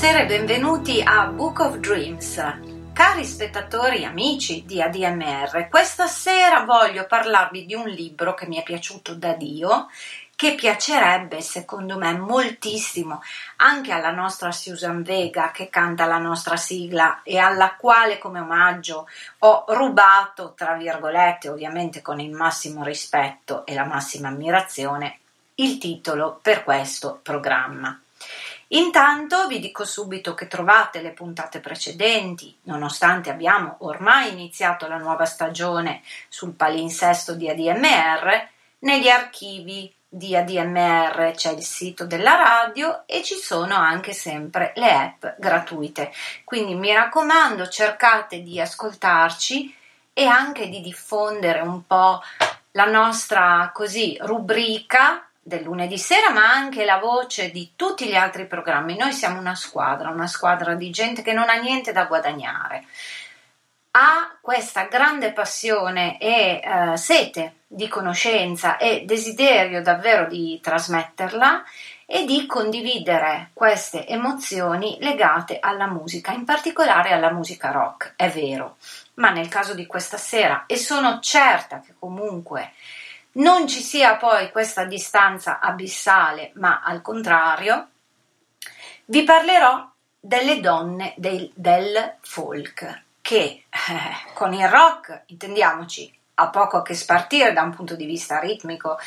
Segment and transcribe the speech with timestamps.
[0.00, 2.42] buonasera e benvenuti a Book of Dreams.
[2.94, 8.62] Cari spettatori, amici di ADMR, questa sera voglio parlarvi di un libro che mi è
[8.62, 9.88] piaciuto da Dio,
[10.34, 13.20] che piacerebbe secondo me moltissimo
[13.56, 19.06] anche alla nostra Susan Vega che canta la nostra sigla e alla quale come omaggio
[19.40, 25.18] ho rubato, tra virgolette, ovviamente con il massimo rispetto e la massima ammirazione,
[25.56, 28.00] il titolo per questo programma.
[28.72, 35.24] Intanto vi dico subito che trovate le puntate precedenti, nonostante abbiamo ormai iniziato la nuova
[35.24, 38.48] stagione sul palinsesto di ADMR,
[38.80, 44.92] negli archivi di ADMR c'è il sito della radio e ci sono anche sempre le
[44.92, 46.12] app gratuite.
[46.44, 49.74] Quindi mi raccomando, cercate di ascoltarci
[50.12, 52.20] e anche di diffondere un po'
[52.72, 58.46] la nostra così rubrica del lunedì sera, ma anche la voce di tutti gli altri
[58.46, 58.96] programmi.
[58.96, 62.84] Noi siamo una squadra, una squadra di gente che non ha niente da guadagnare.
[63.92, 71.64] Ha questa grande passione e eh, sete di conoscenza e desiderio davvero di trasmetterla
[72.04, 78.78] e di condividere queste emozioni legate alla musica, in particolare alla musica rock, è vero.
[79.14, 82.72] Ma nel caso di questa sera, e sono certa che comunque
[83.40, 87.88] non ci sia poi questa distanza abissale, ma al contrario,
[89.06, 89.88] vi parlerò
[90.18, 96.94] delle donne del, del folk, che eh, con il rock, intendiamoci, ha poco a che
[96.94, 98.98] spartire da un punto di vista ritmico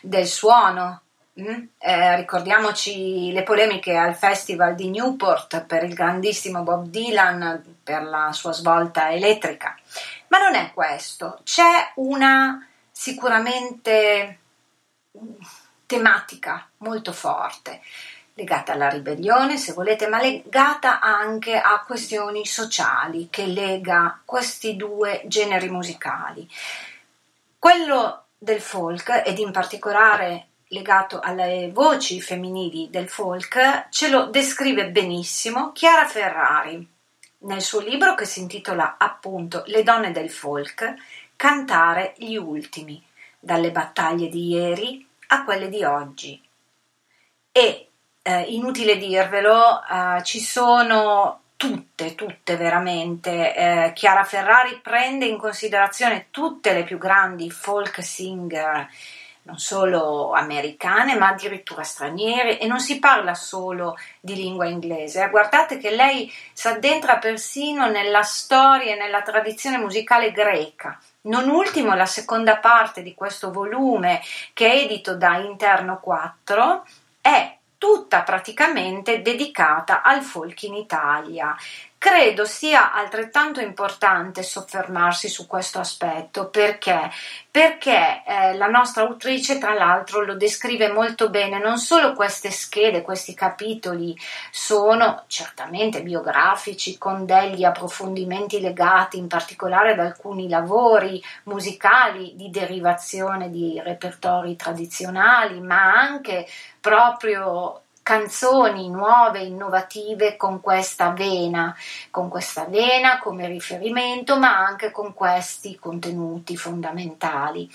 [0.00, 1.02] del suono.
[1.40, 1.64] Mm?
[1.78, 8.32] Eh, ricordiamoci le polemiche al festival di Newport per il grandissimo Bob Dylan per la
[8.32, 9.74] sua svolta elettrica.
[10.28, 12.66] Ma non è questo, c'è una
[13.02, 14.38] sicuramente
[15.86, 17.82] tematica molto forte,
[18.34, 25.22] legata alla ribellione, se volete, ma legata anche a questioni sociali che lega questi due
[25.26, 26.48] generi musicali.
[27.58, 34.90] Quello del folk ed in particolare legato alle voci femminili del folk ce lo descrive
[34.90, 36.88] benissimo Chiara Ferrari
[37.38, 40.94] nel suo libro che si intitola appunto Le donne del folk
[41.42, 43.04] cantare gli ultimi,
[43.40, 46.40] dalle battaglie di ieri a quelle di oggi.
[47.50, 47.88] E
[48.22, 53.56] eh, inutile dirvelo, eh, ci sono tutte, tutte veramente.
[53.56, 58.88] Eh, Chiara Ferrari prende in considerazione tutte le più grandi folk singer
[59.44, 65.28] non solo americane ma addirittura straniere e non si parla solo di lingua inglese.
[65.28, 70.96] Guardate che lei si addentra persino nella storia e nella tradizione musicale greca.
[71.24, 74.20] Non ultimo la seconda parte di questo volume
[74.52, 76.84] che è edito da Interno 4
[77.20, 81.56] è tutta praticamente dedicata al folk in Italia
[82.02, 86.48] Credo sia altrettanto importante soffermarsi su questo aspetto.
[86.48, 87.08] Perché,
[87.48, 93.02] perché eh, la nostra autrice tra l'altro lo descrive molto bene, non solo queste schede,
[93.02, 94.18] questi capitoli
[94.50, 103.48] sono certamente biografici con degli approfondimenti legati in particolare ad alcuni lavori musicali di derivazione
[103.48, 106.48] di repertori tradizionali, ma anche
[106.80, 111.74] proprio canzoni nuove, innovative con questa vena,
[112.10, 117.70] con questa vena come riferimento, ma anche con questi contenuti fondamentali.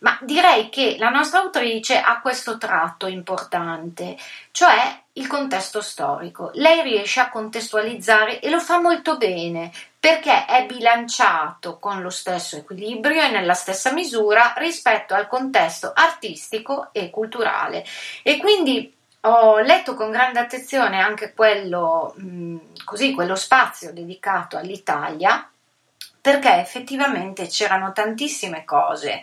[0.00, 4.16] Ma direi che la nostra autrice ha questo tratto importante,
[4.50, 6.50] cioè il contesto storico.
[6.54, 12.56] Lei riesce a contestualizzare e lo fa molto bene perché è bilanciato con lo stesso
[12.56, 17.84] equilibrio e nella stessa misura rispetto al contesto artistico e culturale.
[18.22, 25.48] E quindi ho letto con grande attenzione anche quello, mh, così, quello spazio dedicato all'Italia
[26.20, 29.22] perché effettivamente c'erano tantissime cose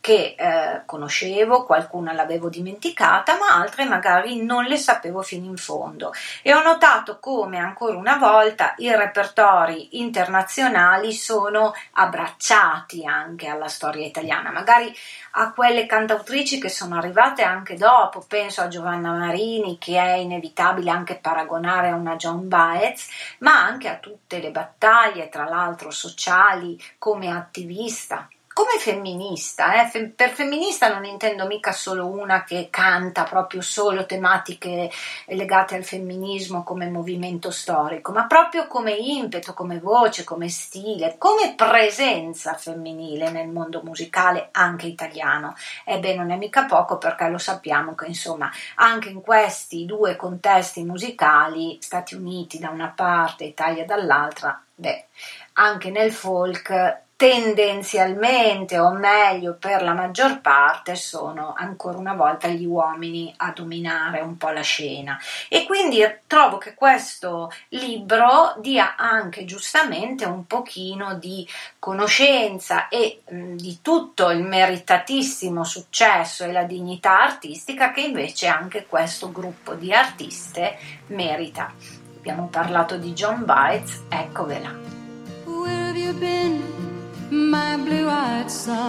[0.00, 6.12] che eh, conoscevo, qualcuna l'avevo dimenticata, ma altre magari non le sapevo fino in fondo.
[6.42, 14.06] E ho notato come ancora una volta i repertori internazionali sono abbracciati anche alla storia
[14.06, 14.92] italiana, magari
[15.32, 20.90] a quelle cantautrici che sono arrivate anche dopo, penso a Giovanna Marini, che è inevitabile
[20.90, 23.08] anche paragonare a una John Baez,
[23.38, 28.28] ma anche a tutte le battaglie, tra l'altro sociali, come attivista
[28.60, 34.90] come femminista, eh, per femminista non intendo mica solo una che canta proprio solo tematiche
[35.28, 41.54] legate al femminismo come movimento storico, ma proprio come impeto, come voce, come stile, come
[41.54, 45.54] presenza femminile nel mondo musicale anche italiano.
[45.86, 50.84] Ebbene, non è mica poco perché lo sappiamo che insomma anche in questi due contesti
[50.84, 55.06] musicali, Stati Uniti da una parte, Italia dall'altra, beh,
[55.54, 62.64] anche nel folk tendenzialmente o meglio per la maggior parte sono ancora una volta gli
[62.64, 65.20] uomini a dominare un po' la scena
[65.50, 71.46] e quindi trovo che questo libro dia anche giustamente un pochino di
[71.78, 78.86] conoscenza e mh, di tutto il meritatissimo successo e la dignità artistica che invece anche
[78.86, 81.70] questo gruppo di artiste merita.
[82.16, 84.74] Abbiamo parlato di John Bites, eccovela.
[85.44, 86.89] Where?
[87.30, 88.80] My blue-eyed son.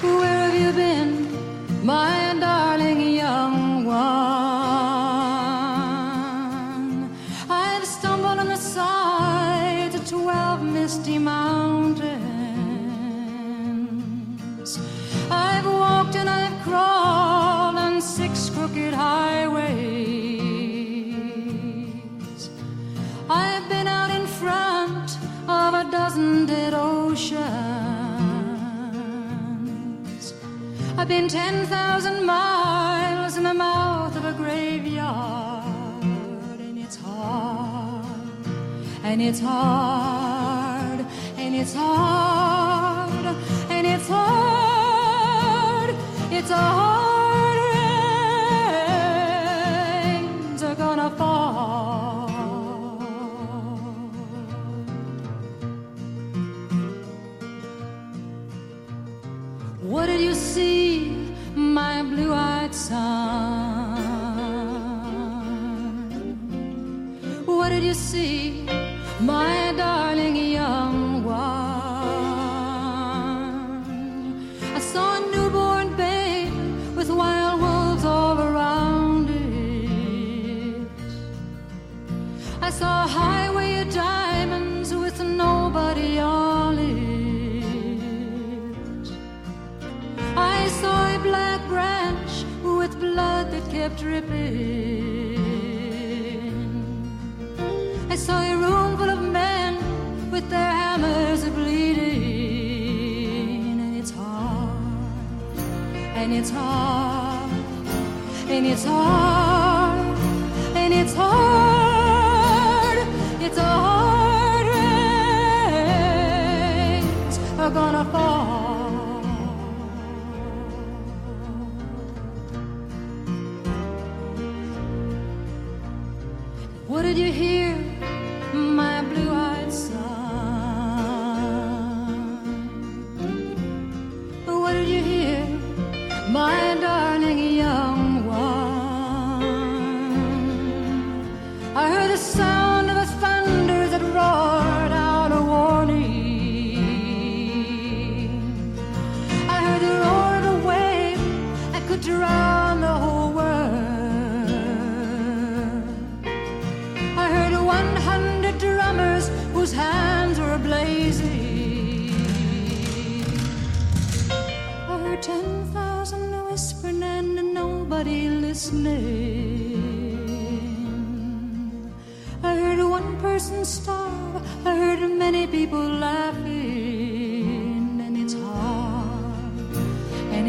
[0.00, 1.28] Where have you been,
[1.84, 4.02] my darling young one?
[7.50, 12.12] I've stumbled on the side of twelve misty mountains.
[15.30, 20.21] I've walked and I've crawled on six crooked highways.
[23.34, 25.16] I've been out in front
[25.48, 27.44] of a dozen dead oceans.
[30.98, 36.04] I've been 10,000 miles in the mouth of a graveyard,
[36.60, 38.04] and it's hard,
[39.02, 41.06] and it's hard,
[41.38, 43.26] and it's hard,
[43.70, 45.94] and it's hard,
[46.30, 47.11] it's a hard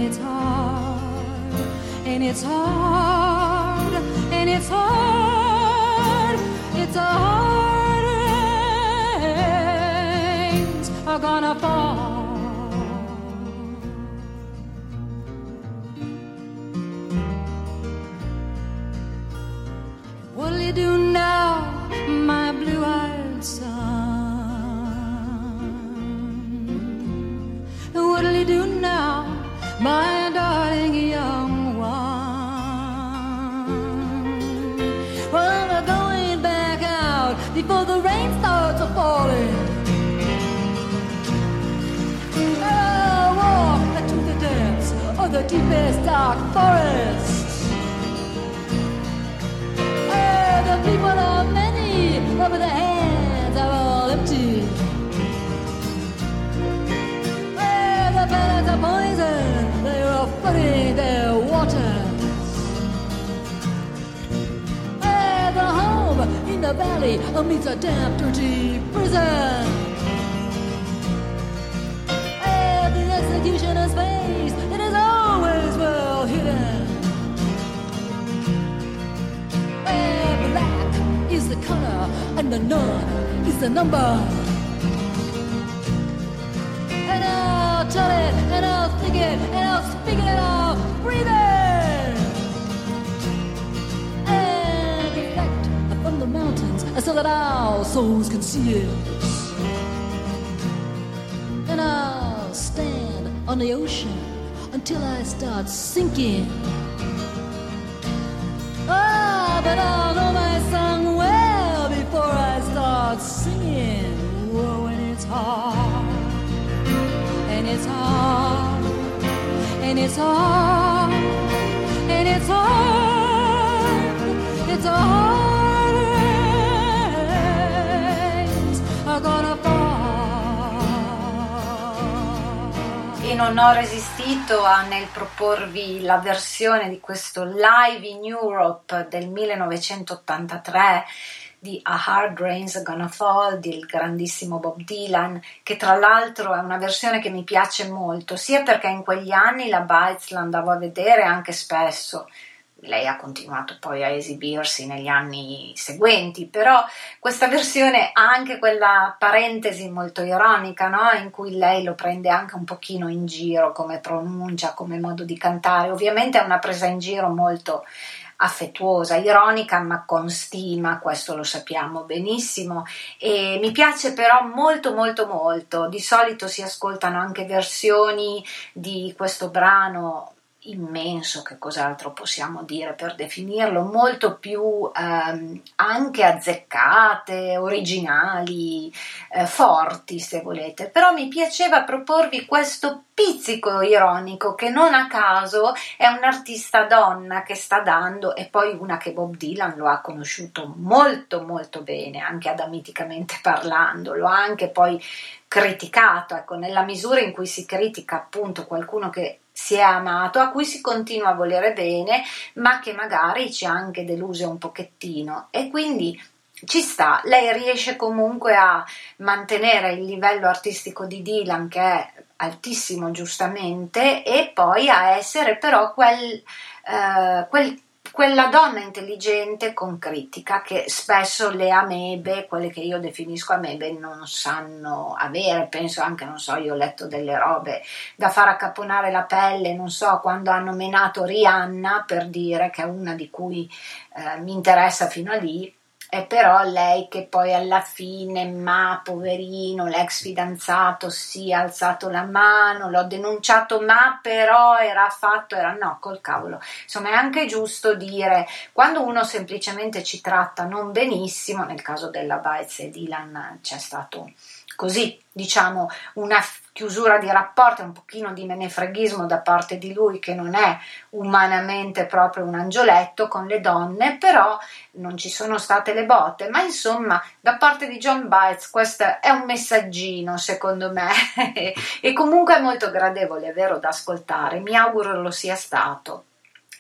[0.06, 1.56] it's hard,
[2.06, 3.94] and it's hard,
[4.34, 6.40] and it's hard.
[6.76, 8.06] It's a hard
[10.44, 12.24] rains are gonna fall.
[20.36, 21.13] What'll you do
[45.54, 47.70] deepest dark forests.
[50.10, 54.64] Oh, the people are many, but the hands are all empty.
[57.66, 62.22] Oh, the birds are poison, they are flooding their waters.
[65.12, 67.18] Oh, the home in the valley
[67.48, 69.73] meets a damp, dirty prison.
[82.44, 83.98] And the none is the number.
[86.92, 91.22] And I'll tell it, and I'll think it, and I'll speak it, and I'll breathe
[91.22, 92.18] it.
[94.28, 95.66] And reflect
[96.04, 98.90] from the mountains so that our souls can see it.
[101.70, 104.18] And I'll stand on the ocean
[104.74, 106.48] until I start sinking.
[108.90, 110.03] Ah, but I'll
[113.14, 114.54] start singing.
[114.54, 116.08] Whoa, and it's hard,
[117.50, 118.86] and it's hard,
[119.82, 124.16] and it's hard, and it's hard,
[124.70, 125.94] it's hard.
[128.50, 129.54] Rains are gonna
[133.26, 139.28] e non ho resistito a, nel proporvi la versione di questo Live in Europe del
[139.28, 141.06] 1983
[141.64, 146.78] di A Hard Rain's Gonna Fall del grandissimo Bob Dylan, che tra l'altro è una
[146.78, 150.78] versione che mi piace molto, sia perché in quegli anni la Bites la andavo a
[150.78, 152.28] vedere anche spesso.
[152.86, 156.84] Lei ha continuato poi a esibirsi negli anni seguenti, però
[157.18, 161.12] questa versione ha anche quella parentesi molto ironica, no?
[161.18, 165.38] in cui lei lo prende anche un pochino in giro come pronuncia, come modo di
[165.38, 165.92] cantare.
[165.92, 167.86] Ovviamente è una presa in giro molto
[168.44, 172.84] affettuosa, ironica, ma con stima, questo lo sappiamo benissimo.
[173.18, 175.88] E mi piace però molto molto molto.
[175.88, 180.34] Di solito si ascoltano anche versioni di questo brano
[180.66, 188.94] immenso, che cos'altro possiamo dire per definirlo, molto più ehm, anche azzeccate, originali,
[189.32, 195.74] eh, forti se volete, però mi piaceva proporvi questo pizzico ironico che non a caso
[195.98, 200.74] è un'artista donna che sta dando e poi una che Bob Dylan lo ha conosciuto
[200.78, 205.02] molto molto bene, anche adamiticamente parlando, lo ha anche poi
[205.48, 210.50] criticato, ecco, nella misura in cui si critica appunto qualcuno che si è amato, a
[210.50, 212.24] cui si continua a volere bene,
[212.56, 215.48] ma che magari ci ha anche deluse un pochettino.
[215.52, 216.20] E quindi
[216.66, 218.84] ci sta, lei riesce comunque a
[219.18, 225.94] mantenere il livello artistico di Dylan che è altissimo giustamente e poi a essere però
[225.94, 226.42] quel,
[226.86, 227.80] eh, quel
[228.14, 234.28] quella donna intelligente con critica che spesso le amebe, quelle che io definisco amebe, non
[234.28, 235.66] sanno avere.
[235.66, 237.82] Penso anche, non so, io ho letto delle robe
[238.16, 242.86] da far accapponare la pelle, non so, quando hanno menato Rihanna per dire che è
[242.86, 243.68] una di cui
[244.16, 245.76] eh, mi interessa fino a lì
[246.14, 252.22] è però lei che poi alla fine, ma poverino, l'ex fidanzato si è alzato la
[252.22, 256.62] mano, l'ho denunciato, ma però era fatto, era no, col cavolo.
[256.84, 262.38] Insomma, è anche giusto dire, quando uno semplicemente ci tratta non benissimo, nel caso della
[262.38, 264.34] Baez e Dylan c'è stato
[264.76, 266.40] così, diciamo, una
[266.74, 270.78] chiusura di rapporti, un pochino di menefreghismo da parte di lui che non è
[271.12, 274.58] umanamente proprio un angioletto con le donne, però
[274.94, 279.30] non ci sono state le botte, ma insomma da parte di John Bites questo è
[279.30, 281.12] un messaggino secondo me.
[282.02, 286.26] E comunque è molto gradevole, è vero, da ascoltare, mi auguro lo sia stato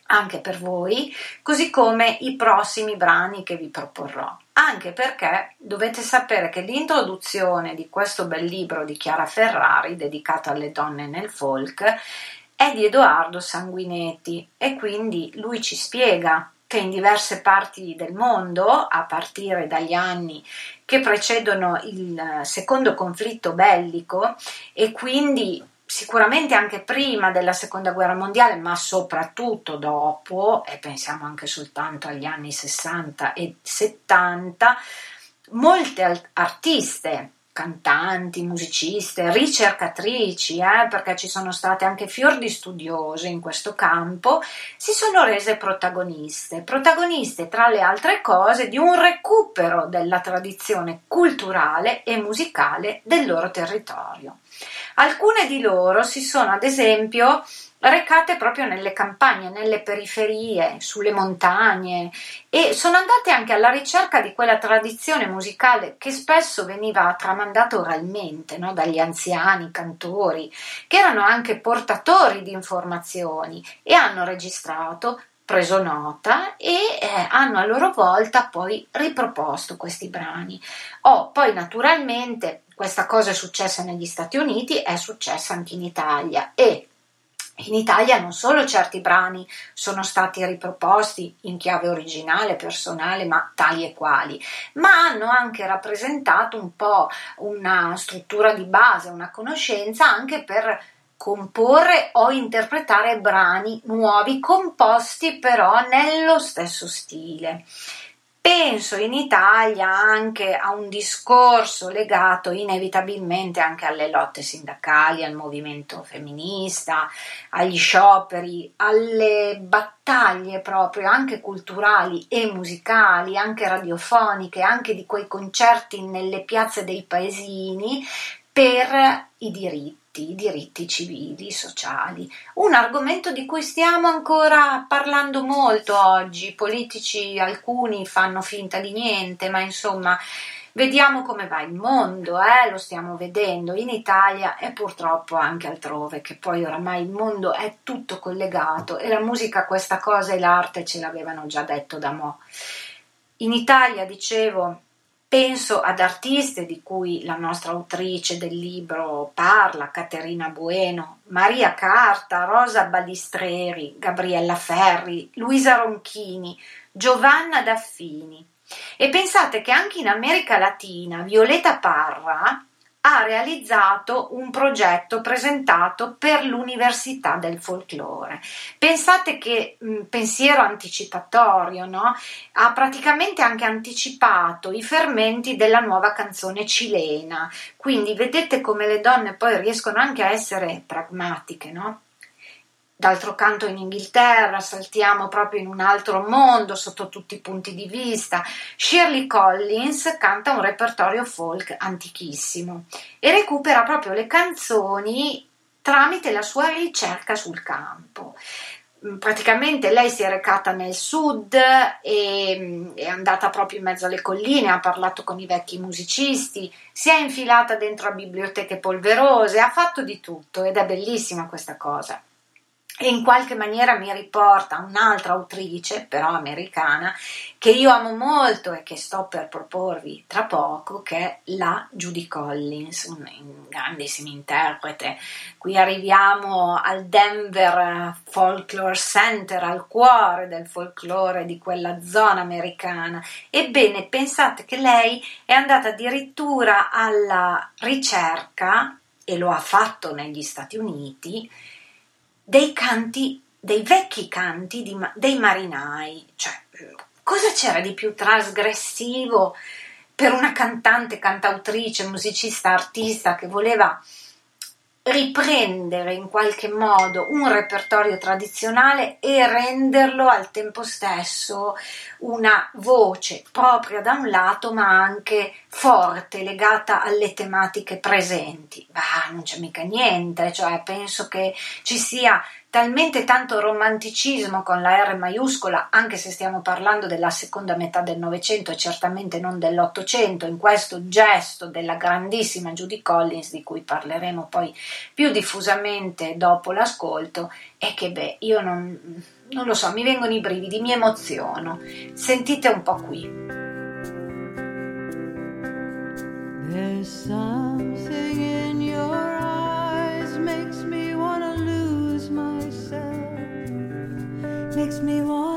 [0.07, 4.38] anche per voi, così come i prossimi brani che vi proporrò.
[4.55, 10.72] Anche perché dovete sapere che l'introduzione di questo bel libro di Chiara Ferrari, dedicato alle
[10.72, 11.83] donne nel folk,
[12.55, 18.67] è di Edoardo Sanguinetti e quindi lui ci spiega che in diverse parti del mondo,
[18.67, 20.43] a partire dagli anni
[20.86, 24.36] che precedono il secondo conflitto bellico
[24.73, 31.45] e quindi sicuramente anche prima della seconda guerra mondiale, ma soprattutto dopo, e pensiamo anche
[31.45, 34.75] soltanto agli anni 60 e 70,
[35.51, 43.39] molte artiste cantanti, musiciste, ricercatrici, eh, perché ci sono state anche fior di studiose in
[43.39, 44.41] questo campo,
[44.75, 52.01] si sono rese protagoniste, protagoniste tra le altre cose di un recupero della tradizione culturale
[52.01, 54.39] e musicale del loro territorio.
[54.95, 57.43] Alcune di loro si sono ad esempio
[57.89, 62.12] recate proprio nelle campagne, nelle periferie, sulle montagne
[62.49, 68.58] e sono andate anche alla ricerca di quella tradizione musicale che spesso veniva tramandata oralmente
[68.58, 68.73] no?
[68.73, 70.52] dagli anziani cantori,
[70.88, 77.65] che erano anche portatori di informazioni e hanno registrato preso nota e eh, hanno a
[77.65, 80.60] loro volta poi riproposto questi brani.
[81.02, 86.51] Oh, poi naturalmente questa cosa è successa negli Stati Uniti, è successa anche in Italia
[86.55, 86.88] e
[87.57, 93.86] in Italia non solo certi brani sono stati riproposti in chiave originale, personale, ma tali
[93.86, 94.41] e quali,
[94.73, 100.81] ma hanno anche rappresentato un po' una struttura di base, una conoscenza anche per
[101.15, 107.63] comporre o interpretare brani nuovi composti però nello stesso stile.
[108.45, 116.03] Penso in Italia anche a un discorso legato inevitabilmente anche alle lotte sindacali, al movimento
[116.03, 117.10] femminista,
[117.51, 126.01] agli scioperi, alle battaglie proprio anche culturali e musicali, anche radiofoniche, anche di quei concerti
[126.01, 128.06] nelle piazze dei paesini
[128.51, 135.97] per i diritti diritti, diritti civili, sociali, un argomento di cui stiamo ancora parlando molto
[135.99, 136.49] oggi.
[136.49, 140.15] I politici alcuni fanno finta di niente, ma insomma
[140.73, 142.69] vediamo come va il mondo, eh?
[142.69, 147.78] lo stiamo vedendo in Italia e purtroppo anche altrove, che poi oramai il mondo è
[147.82, 152.38] tutto collegato e la musica questa cosa e l'arte ce l'avevano già detto da mo'.
[153.38, 154.82] In Italia, dicevo,
[155.34, 162.43] Penso ad artiste di cui la nostra autrice del libro parla, Caterina Bueno, Maria Carta,
[162.43, 166.56] Rosa Balistreri, Gabriella Ferri, Luisa Ronchini,
[166.91, 168.48] Giovanna Daffini.
[168.96, 172.63] E pensate che anche in America Latina Violeta Parra
[173.05, 178.39] ha realizzato un progetto presentato per l'Università del Folklore.
[178.77, 182.15] Pensate che mh, pensiero anticipatorio, no?
[182.53, 187.51] Ha praticamente anche anticipato i fermenti della nuova canzone cilena.
[187.75, 191.99] Quindi vedete come le donne poi riescono anche a essere pragmatiche, no?
[193.03, 197.85] D'altro canto in Inghilterra saltiamo proprio in un altro mondo sotto tutti i punti di
[197.85, 198.41] vista.
[198.77, 202.85] Shirley Collins canta un repertorio folk antichissimo
[203.19, 205.45] e recupera proprio le canzoni
[205.81, 208.35] tramite la sua ricerca sul campo.
[209.05, 211.57] Mm, praticamente lei si è recata nel sud
[212.01, 216.73] e mm, è andata proprio in mezzo alle colline, ha parlato con i vecchi musicisti,
[216.93, 221.75] si è infilata dentro a biblioteche polverose, ha fatto di tutto ed è bellissima questa
[221.75, 222.23] cosa
[222.95, 227.12] e in qualche maniera mi riporta un'altra autrice, però americana,
[227.58, 232.27] che io amo molto e che sto per proporvi tra poco, che è la Judy
[232.27, 235.17] Collins, un grandissimo interprete.
[235.58, 243.23] Qui arriviamo al Denver Folklore Center, al cuore del folklore di quella zona americana.
[243.49, 250.77] Ebbene, pensate che lei è andata addirittura alla ricerca, e lo ha fatto negli Stati
[250.77, 251.49] Uniti,
[252.43, 256.25] dei canti, dei vecchi canti di, dei marinai.
[256.36, 256.53] Cioè,
[257.23, 259.56] cosa c'era di più trasgressivo
[260.13, 263.99] per una cantante, cantautrice, musicista, artista che voleva
[265.03, 271.75] riprendere in qualche modo un repertorio tradizionale e renderlo al tempo stesso
[272.19, 278.87] una voce propria da un lato ma anche forte legata alle tematiche presenti.
[278.89, 282.41] Bah, non c'è mica niente, cioè penso che ci sia
[282.73, 288.17] talmente tanto romanticismo con la R maiuscola, anche se stiamo parlando della seconda metà del
[288.17, 294.47] Novecento e certamente non dell'Ottocento, in questo gesto della grandissima Judy Collins, di cui parleremo
[294.49, 294.73] poi
[295.13, 300.41] più diffusamente dopo l'ascolto, è che beh, io non, non lo so, mi vengono i
[300.41, 301.79] brividi, mi emoziono.
[302.13, 303.21] Sentite un po' qui.
[306.71, 308.52] There's something in
[314.84, 315.52] makes me wanna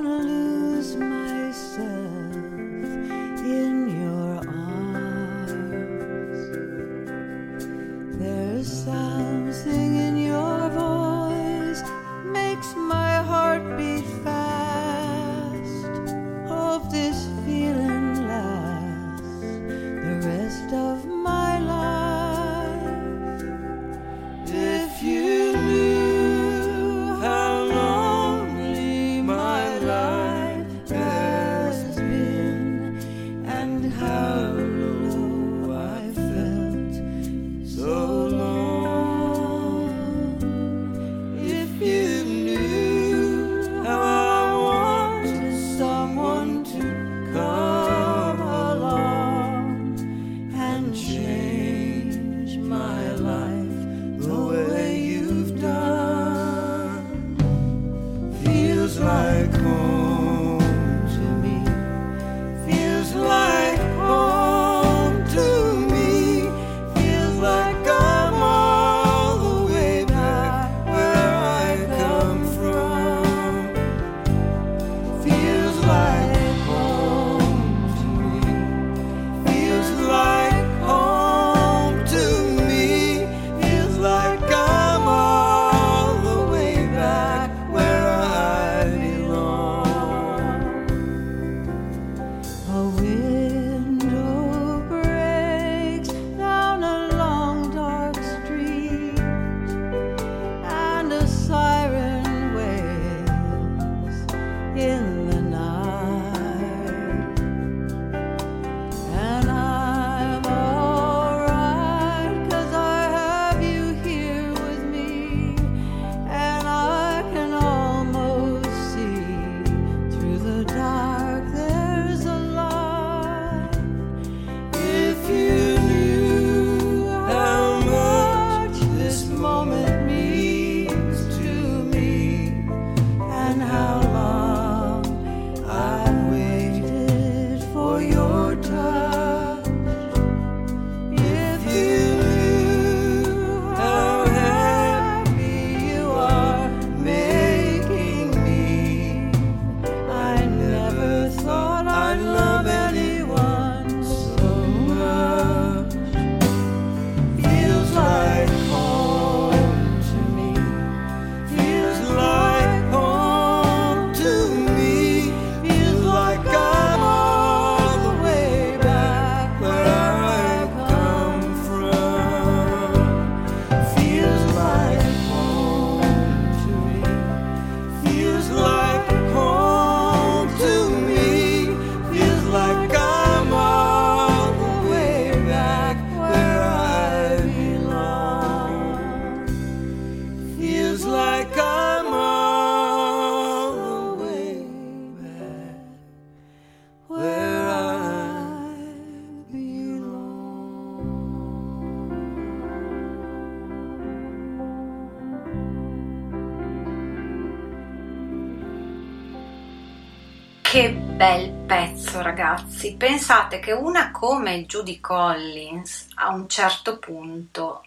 [211.16, 217.86] bel pezzo ragazzi, pensate che una come Judy Collins a un certo punto,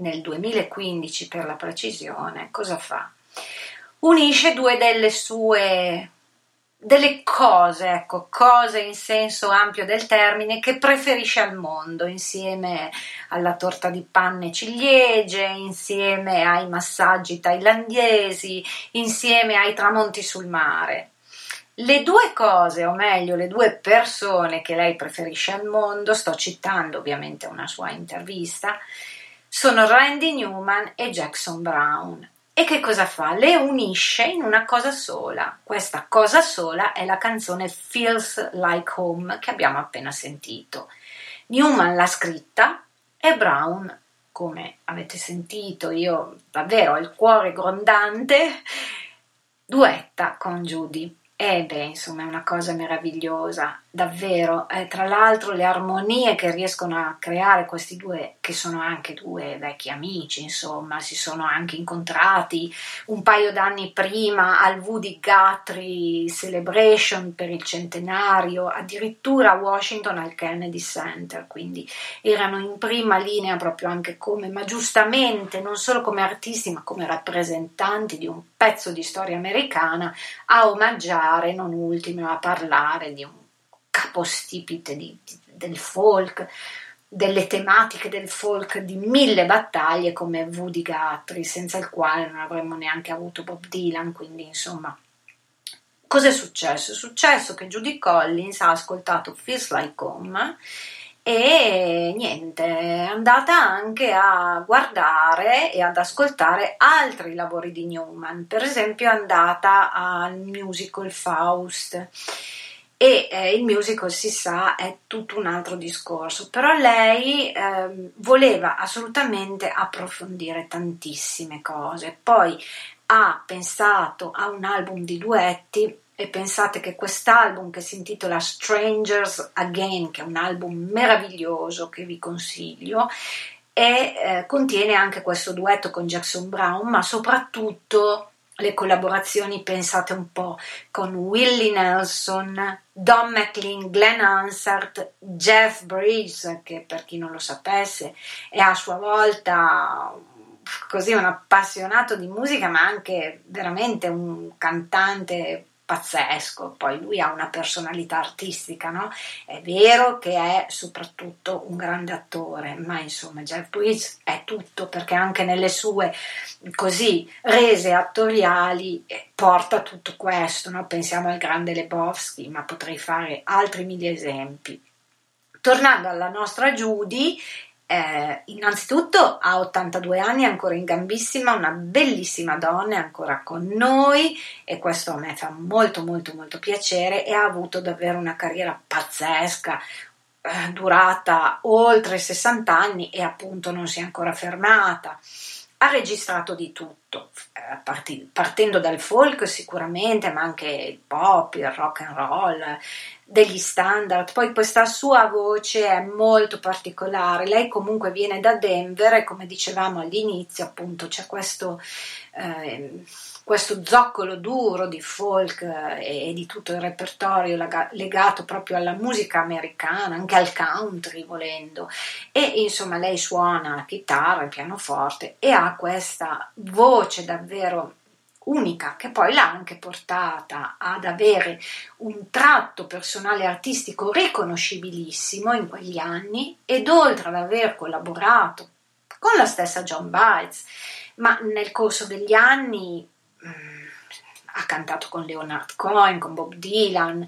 [0.00, 3.10] nel 2015 per la precisione, cosa fa?
[4.00, 6.10] Unisce due delle sue
[6.76, 12.90] delle cose, ecco, cose in senso ampio del termine che preferisce al mondo, insieme
[13.30, 21.12] alla torta di panne ciliegie, insieme ai massaggi thailandesi, insieme ai tramonti sul mare.
[21.80, 26.98] Le due cose, o meglio, le due persone che lei preferisce al mondo, sto citando
[26.98, 28.80] ovviamente una sua intervista,
[29.46, 32.28] sono Randy Newman e Jackson Brown.
[32.52, 33.34] E che cosa fa?
[33.34, 35.56] Le unisce in una cosa sola.
[35.62, 40.88] Questa cosa sola è la canzone Feels Like Home che abbiamo appena sentito.
[41.46, 42.82] Newman l'ha scritta
[43.16, 44.00] e Brown,
[44.32, 48.64] come avete sentito, io davvero ho il cuore grondante,
[49.64, 51.17] duetta con Judy.
[51.40, 54.68] E beh, insomma, è una cosa meravigliosa, davvero.
[54.68, 59.56] Eh, tra l'altro, le armonie che riescono a creare questi due, che sono anche due
[59.56, 62.74] vecchi amici, insomma, si sono anche incontrati
[63.06, 70.34] un paio d'anni prima al Woody Guthrie Celebration per il centenario, addirittura a Washington al
[70.34, 71.88] Kennedy Center, quindi
[72.20, 77.06] erano in prima linea proprio anche come, ma giustamente, non solo come artisti, ma come
[77.06, 80.12] rappresentanti di un pezzo di storia americana
[80.46, 83.32] a omaggiare parlare, non ultimo, a parlare di un
[83.90, 86.46] capostipite di, di, del folk,
[87.06, 92.76] delle tematiche del folk di mille battaglie come Woody Guthrie, senza il quale non avremmo
[92.76, 94.96] neanche avuto Bob Dylan, quindi insomma.
[96.06, 96.92] Cos'è successo?
[96.92, 100.56] È successo che Judy Collins ha ascoltato Feels Like Home
[101.28, 108.62] e niente, è andata anche a guardare e ad ascoltare altri lavori di Newman, per
[108.62, 112.08] esempio è andata al musical Faust.
[112.96, 118.78] E eh, il musical si sa è tutto un altro discorso, però lei eh, voleva
[118.78, 122.56] assolutamente approfondire tantissime cose, poi
[123.06, 129.52] ha pensato a un album di duetti e pensate che quest'album che si intitola Strangers
[129.52, 133.08] Again, che è un album meraviglioso che vi consiglio,
[133.72, 140.32] e eh, contiene anche questo duetto con Jackson Brown, ma soprattutto le collaborazioni, pensate un
[140.32, 140.58] po',
[140.90, 148.16] con Willie Nelson, Don McLean, Glenn Hansard, Jeff Bridges, che per chi non lo sapesse
[148.50, 150.12] è a sua volta
[150.88, 157.46] così un appassionato di musica, ma anche veramente un cantante pazzesco, poi lui ha una
[157.46, 159.10] personalità artistica, no?
[159.46, 165.14] È vero che è soprattutto un grande attore, ma insomma Jeff Bridges è tutto perché
[165.14, 166.14] anche nelle sue
[166.74, 170.86] così rese attoriali eh, porta tutto questo, no?
[170.86, 174.84] Pensiamo al grande Lebowski, ma potrei fare altri mille esempi.
[175.58, 177.38] Tornando alla nostra Judy,
[177.90, 183.66] eh, innanzitutto ha 82 anni, è ancora in gambissima, una bellissima donna, è ancora con
[183.66, 188.36] noi e questo a me fa molto molto molto piacere e ha avuto davvero una
[188.36, 189.80] carriera pazzesca,
[190.42, 195.18] eh, durata oltre 60 anni e appunto non si è ancora fermata.
[195.78, 202.02] Ha registrato di tutto, eh, partendo dal folk sicuramente, ma anche il pop, il rock
[202.02, 202.78] and roll,
[203.30, 204.32] degli standard.
[204.32, 207.46] Poi questa sua voce è molto particolare.
[207.46, 211.78] Lei comunque viene da Denver e come dicevamo all'inizio, appunto, c'è questo,
[212.32, 213.04] eh,
[213.44, 218.94] questo zoccolo duro di folk e, e, di tutto il repertorio lega, legato proprio alla
[218.94, 221.90] musica americana, anche al country volendo.
[222.32, 227.96] E insomma, lei suona la chitarra, il pianoforte e ha questa voce davvero
[228.48, 231.60] unica che poi l'ha anche portata ad avere
[231.98, 238.70] un tratto personale artistico riconoscibilissimo in quegli anni ed oltre ad aver collaborato
[239.18, 240.64] con la stessa John Bites,
[241.16, 243.06] ma nel corso degli anni
[243.38, 243.86] mh, mm,
[244.54, 247.26] ha cantato con Leonard Cohen, con Bob Dylan,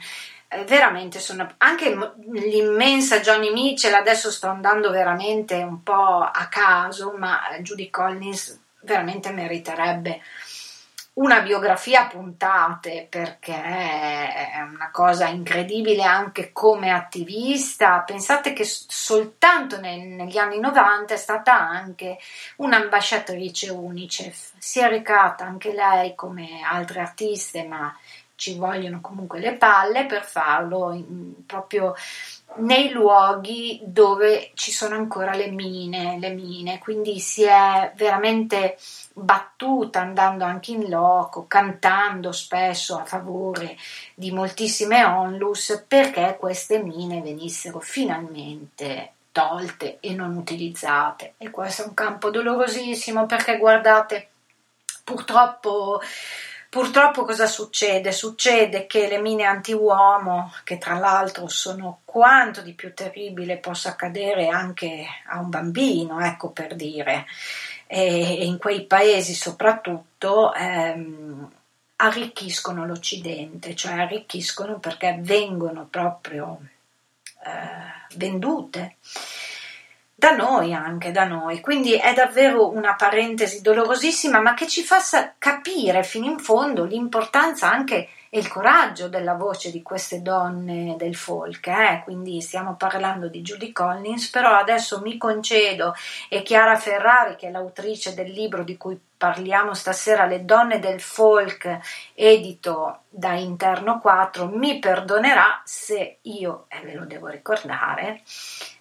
[0.48, 1.96] eh, veramente sono anche
[2.33, 9.30] l'immensa Johnny Mitchell, adesso sto andando veramente un po' a caso, ma Judy Collins veramente
[9.30, 10.20] meriterebbe
[11.12, 18.01] una biografia a puntate perché è una cosa incredibile anche come attivista.
[18.01, 22.18] Pensate che soltanto nel, negli anni 90 è stata anche
[22.57, 24.53] un'ambasciatrice UNICEF.
[24.59, 27.94] Si è recata anche lei come altre artiste, ma
[28.40, 31.94] ci vogliono comunque le palle per farlo in, proprio
[32.57, 38.79] nei luoghi dove ci sono ancora le mine, le mine, quindi si è veramente
[39.12, 43.76] battuta andando anche in loco, cantando spesso a favore
[44.14, 51.35] di moltissime onlus perché queste mine venissero finalmente tolte e non utilizzate.
[51.37, 54.29] E questo è un campo dolorosissimo perché guardate,
[55.05, 56.00] purtroppo
[56.70, 58.12] Purtroppo cosa succede?
[58.12, 64.46] Succede che le mine anti-uomo, che tra l'altro sono quanto di più terribile possa accadere
[64.46, 67.26] anche a un bambino, ecco per dire,
[67.88, 71.50] e in quei paesi soprattutto ehm,
[71.96, 76.61] arricchiscono l'Occidente, cioè arricchiscono perché vengono proprio
[77.44, 78.94] eh, vendute
[80.20, 81.61] da noi anche, da noi.
[81.61, 84.98] Quindi è davvero una parentesi dolorosissima, ma che ci fa
[85.38, 91.16] capire fino in fondo l'importanza anche e il coraggio della voce di queste donne del
[91.16, 91.66] folk.
[91.68, 92.02] Eh?
[92.04, 95.94] Quindi stiamo parlando di Judy Collins, però adesso mi concedo
[96.28, 100.98] e Chiara Ferrari, che è l'autrice del libro di cui parliamo stasera, Le donne del
[100.98, 101.78] folk,
[102.14, 108.22] edito da Interno 4, mi perdonerà se io, e ve lo devo ricordare,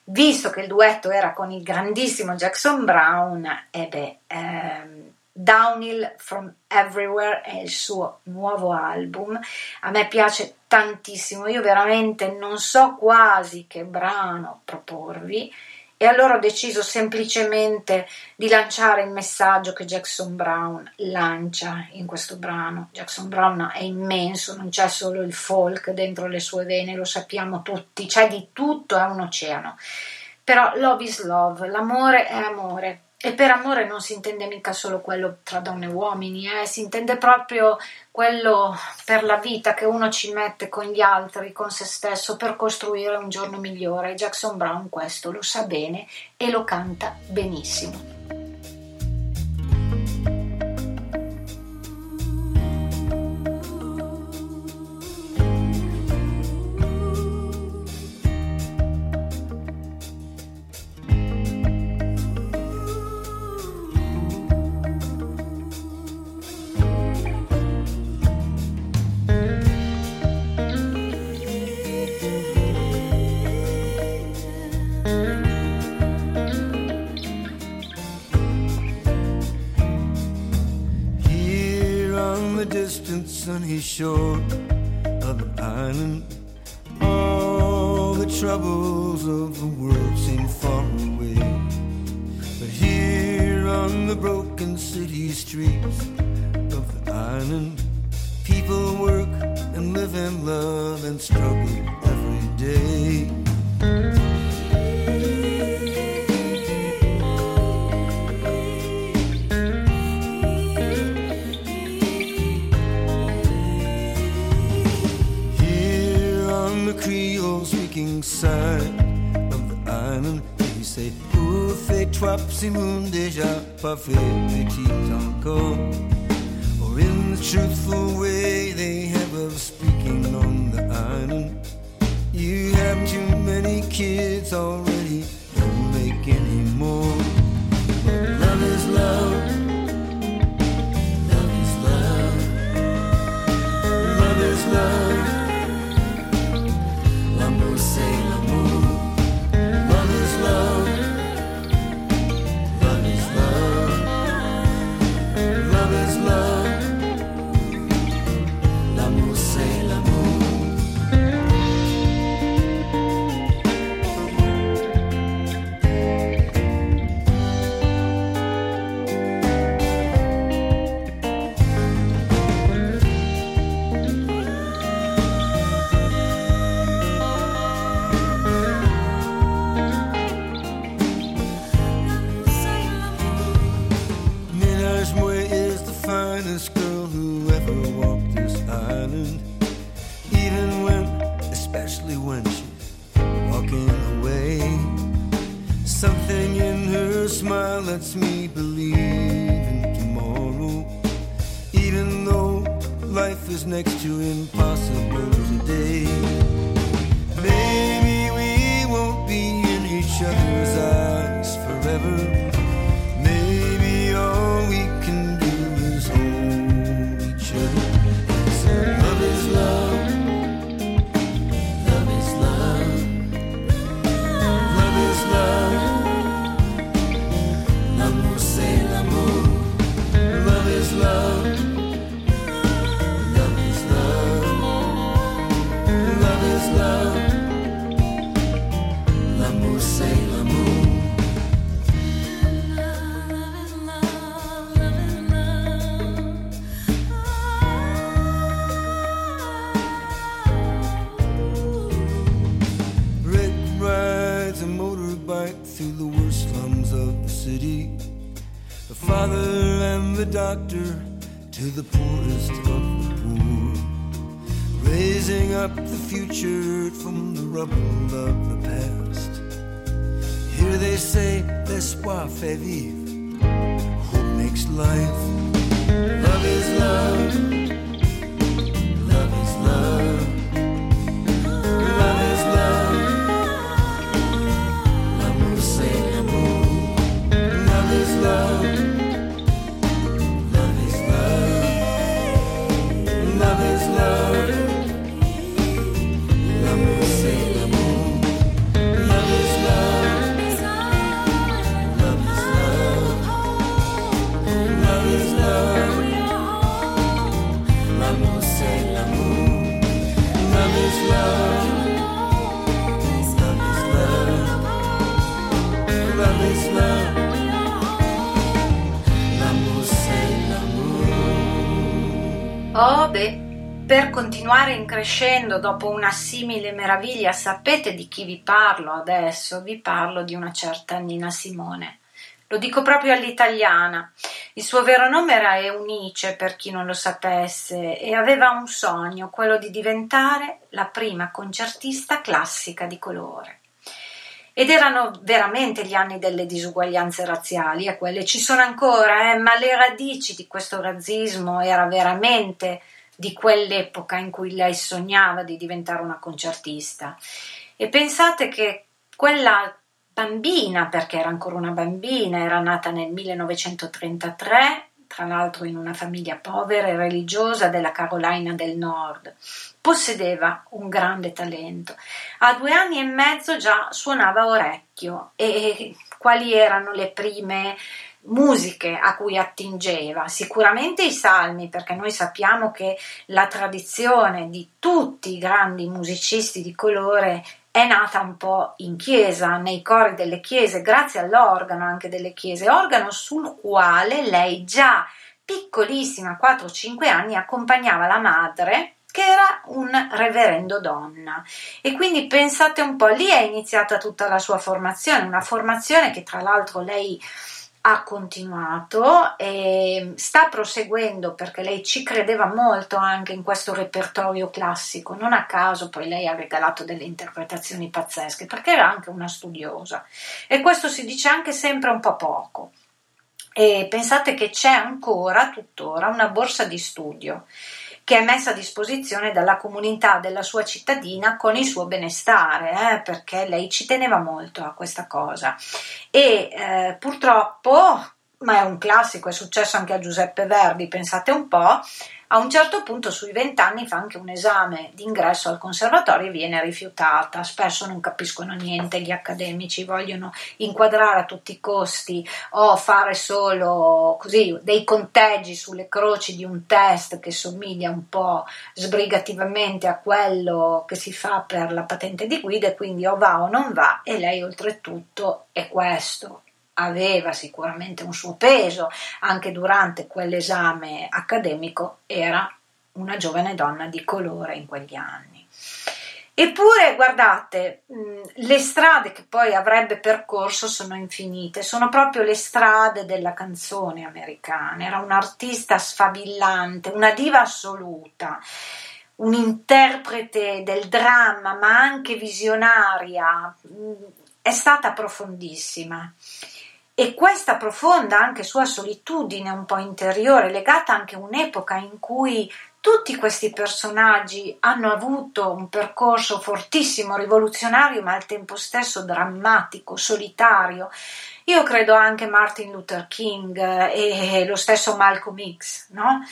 [0.05, 6.53] visto che il duetto era con il grandissimo Jackson Brown, e beh, ehm, Downhill from
[6.67, 9.37] Everywhere è il suo nuovo album.
[9.81, 15.53] A me piace tantissimo, io veramente non so quasi che brano proporvi
[16.01, 18.07] e allora ho deciso semplicemente
[18.37, 22.87] di lanciare il messaggio che Jackson Brown lancia in questo brano.
[22.93, 27.61] Jackson Brown è immenso, non c'è solo il folk dentro le sue vene, lo sappiamo
[27.63, 29.75] tutti, c'è di tutto, è un oceano.
[30.41, 35.01] Però love is love, l'amore è amore e per amore non si intende mica solo
[35.01, 36.65] quello tra donne e uomini, eh?
[36.65, 37.77] si intende proprio
[38.11, 42.55] quello per la vita che uno ci mette con gli altri, con se stesso, per
[42.55, 44.15] costruire un giorno migliore.
[44.15, 48.18] Jackson Brown questo lo sa bene e lo canta benissimo.
[83.49, 84.35] Sunny shore
[85.23, 86.23] of an island.
[87.01, 91.41] All the troubles of the world seem far away.
[92.59, 95.99] But here on the broken city streets
[96.77, 97.81] of the island,
[98.43, 99.33] people work
[99.73, 104.28] and live and love and struggle every day.
[118.39, 118.95] Side
[119.51, 120.41] of the island.
[120.57, 122.37] They say, Où fait trois
[122.71, 124.13] moon déjà pas fait
[124.47, 125.77] petit encore.
[126.81, 131.51] Or in the truthful way they have of speaking on the island.
[132.31, 134.88] You have too many kids already,
[259.07, 259.49] father
[259.93, 261.01] and the doctor
[261.51, 264.91] to the poorest of the poor.
[264.91, 269.31] Raising up the future from the rubble of the past.
[270.57, 273.39] Here they say, l'espoir fait vivre.
[274.11, 275.21] Hope makes life.
[276.25, 277.35] Love is love.
[277.51, 277.68] Love
[323.09, 329.61] beh, per continuare in crescendo dopo una simile meraviglia, sapete di chi vi parlo adesso?
[329.61, 331.99] Vi parlo di una certa Nina Simone.
[332.47, 334.09] Lo dico proprio all'italiana.
[334.53, 339.29] Il suo vero nome era Eunice, per chi non lo sapesse, e aveva un sogno,
[339.29, 343.58] quello di diventare la prima concertista classica di colore.
[344.53, 349.57] Ed erano veramente gli anni delle disuguaglianze razziali, e quelle ci sono ancora, eh, ma
[349.57, 352.81] le radici di questo razzismo era veramente
[353.15, 357.17] di quell'epoca in cui lei sognava di diventare una concertista.
[357.75, 358.85] E pensate che
[359.15, 359.73] quella
[360.13, 366.35] bambina, perché era ancora una bambina, era nata nel 1933, tra l'altro in una famiglia
[366.35, 369.33] povera e religiosa della Carolina del Nord.
[369.81, 371.95] Possedeva un grande talento.
[372.39, 377.77] A due anni e mezzo già suonava orecchio e quali erano le prime
[378.23, 380.27] musiche a cui attingeva?
[380.27, 386.75] Sicuramente i salmi, perché noi sappiamo che la tradizione di tutti i grandi musicisti di
[386.75, 392.33] colore è nata un po' in chiesa, nei cori delle chiese, grazie all'organo anche delle
[392.33, 395.07] chiese, organo sul quale lei già
[395.45, 401.43] piccolissima, 4-5 anni, accompagnava la madre che era un reverendo donna
[401.81, 406.23] e quindi pensate un po' lì è iniziata tutta la sua formazione una formazione che
[406.23, 407.19] tra l'altro lei
[407.81, 415.15] ha continuato e sta proseguendo perché lei ci credeva molto anche in questo repertorio classico.
[415.15, 420.05] Non a caso poi lei ha regalato delle interpretazioni pazzesche perché era anche una studiosa
[420.47, 422.71] e questo si dice anche sempre un po' poco.
[423.53, 427.45] E pensate che c'è ancora tuttora una borsa di studio
[428.09, 433.01] che è messa a disposizione dalla comunità della sua cittadina con il suo benestare, eh,
[433.01, 435.55] perché lei ci teneva molto a questa cosa.
[436.09, 438.03] E eh, purtroppo,
[438.39, 441.81] ma è un classico, è successo anche a Giuseppe Verdi, pensate un po',
[442.31, 446.61] a un certo punto sui vent'anni fa anche un esame d'ingresso al conservatorio e viene
[446.61, 447.43] rifiutata.
[447.43, 454.17] Spesso non capiscono niente gli accademici, vogliono inquadrare a tutti i costi o fare solo
[454.19, 460.83] così dei conteggi sulle croci di un test che somiglia un po' sbrigativamente a quello
[460.87, 464.19] che si fa per la patente di guida quindi o va o non va e
[464.19, 466.43] lei oltretutto è questo
[466.79, 468.89] aveva sicuramente un suo peso
[469.21, 472.51] anche durante quell'esame accademico, era
[472.93, 475.47] una giovane donna di colore in quegli anni.
[476.33, 477.83] Eppure, guardate,
[478.33, 484.85] le strade che poi avrebbe percorso sono infinite, sono proprio le strade della canzone americana.
[484.85, 488.39] Era un'artista sfavillante, una diva assoluta,
[489.15, 493.53] un interprete del dramma, ma anche visionaria.
[494.41, 496.13] È stata profondissima.
[496.99, 502.51] E questa profonda anche sua solitudine un po' interiore, legata anche a un'epoca in cui
[502.81, 510.89] tutti questi personaggi hanno avuto un percorso fortissimo, rivoluzionario, ma al tempo stesso drammatico, solitario.
[511.45, 516.25] Io credo anche Martin Luther King e lo stesso Malcolm X, no?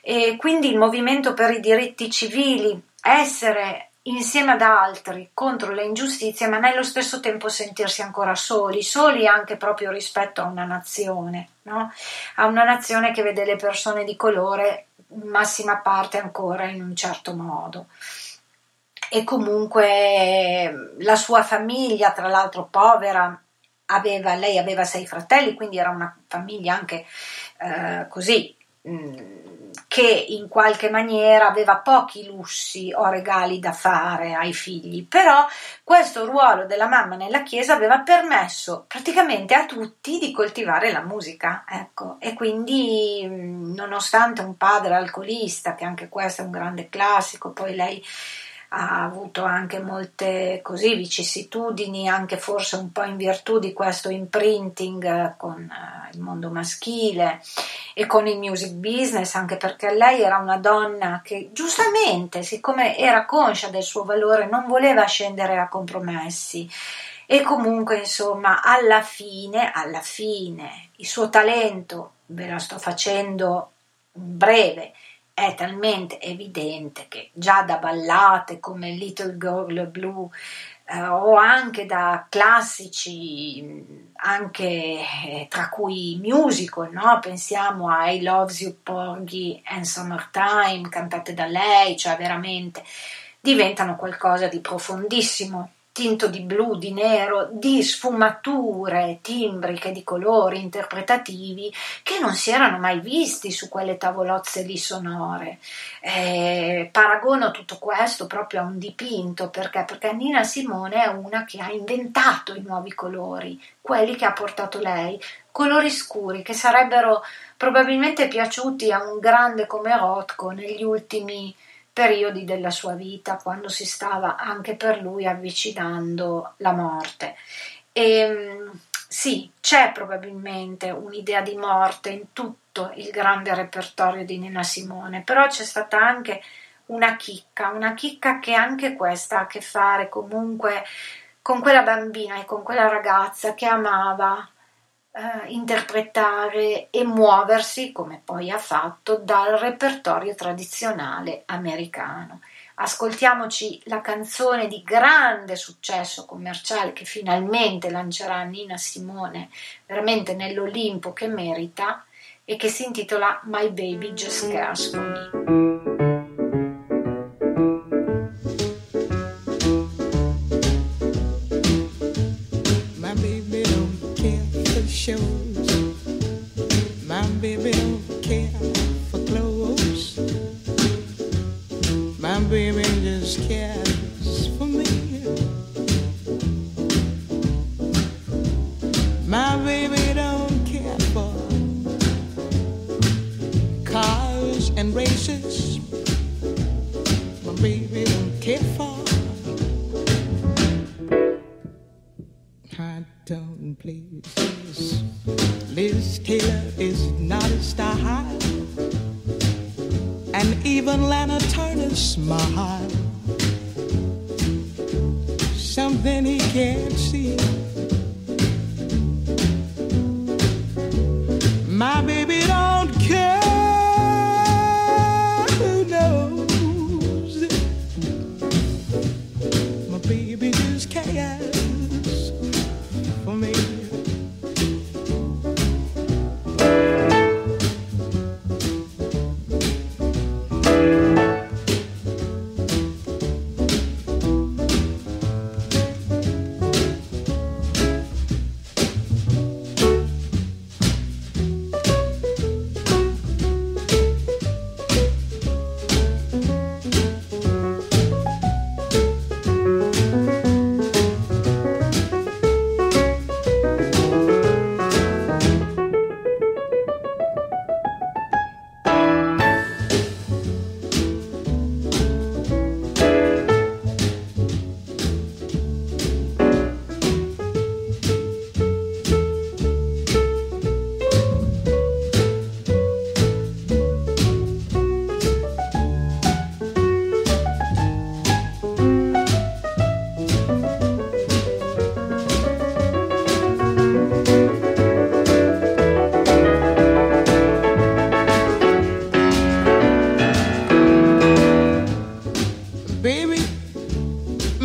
[0.00, 6.48] E quindi il movimento per i diritti civili, essere insieme ad altri contro le ingiustizie,
[6.48, 11.92] ma nello stesso tempo sentirsi ancora soli, soli anche proprio rispetto a una nazione, no?
[12.36, 16.94] a una nazione che vede le persone di colore in massima parte ancora in un
[16.94, 17.86] certo modo.
[19.08, 23.40] E comunque la sua famiglia, tra l'altro povera,
[23.86, 27.06] aveva, lei aveva sei fratelli, quindi era una famiglia anche
[27.58, 28.54] eh, così
[28.88, 29.53] mm,
[29.94, 35.46] che in qualche maniera aveva pochi lussi o regali da fare ai figli, però
[35.84, 41.64] questo ruolo della mamma nella chiesa aveva permesso praticamente a tutti di coltivare la musica,
[41.68, 47.76] ecco, e quindi nonostante un padre alcolista, che anche questo è un grande classico, poi
[47.76, 48.04] lei
[48.76, 55.36] ha avuto anche molte così vicissitudini, anche forse un po' in virtù di questo imprinting
[55.36, 57.40] con eh, il mondo maschile
[57.94, 63.24] e con il music business, anche perché lei era una donna che giustamente, siccome era
[63.24, 66.68] conscia del suo valore, non voleva scendere a compromessi.
[67.26, 73.70] E comunque, insomma, alla fine, alla fine, il suo talento, ve la sto facendo
[74.12, 74.92] breve,
[75.34, 80.28] è talmente evidente che già da ballate come Little Girl Blue
[80.86, 87.18] eh, o anche da classici, anche eh, tra cui musical, no?
[87.20, 92.84] pensiamo a I Love You Porgy and Summertime, cantate da lei, cioè veramente
[93.40, 101.72] diventano qualcosa di profondissimo tinto di blu, di nero, di sfumature timbriche, di colori interpretativi
[102.02, 105.58] che non si erano mai visti su quelle tavolozze lì sonore.
[106.00, 109.84] Eh, paragono tutto questo proprio a un dipinto perché?
[109.86, 114.80] perché Nina Simone è una che ha inventato i nuovi colori, quelli che ha portato
[114.80, 115.16] lei,
[115.52, 117.22] colori scuri che sarebbero
[117.56, 121.54] probabilmente piaciuti a un grande come Rothko negli ultimi
[121.94, 127.36] periodi della sua vita, quando si stava anche per lui avvicinando la morte.
[127.92, 134.64] E, ehm, sì, c'è probabilmente un'idea di morte in tutto il grande repertorio di Nina
[134.64, 136.42] Simone, però c'è stata anche
[136.86, 140.84] una chicca, una chicca che anche questa ha a che fare comunque
[141.40, 144.48] con quella bambina e con quella ragazza che amava
[145.16, 152.40] eh, interpretare e muoversi, come poi ha fatto, dal repertorio tradizionale americano.
[152.76, 159.50] Ascoltiamoci la canzone di grande successo commerciale che finalmente lancerà Nina Simone
[159.86, 162.04] veramente nell'Olimpo che merita
[162.44, 166.13] e che si intitola My Baby Just Cares for Me.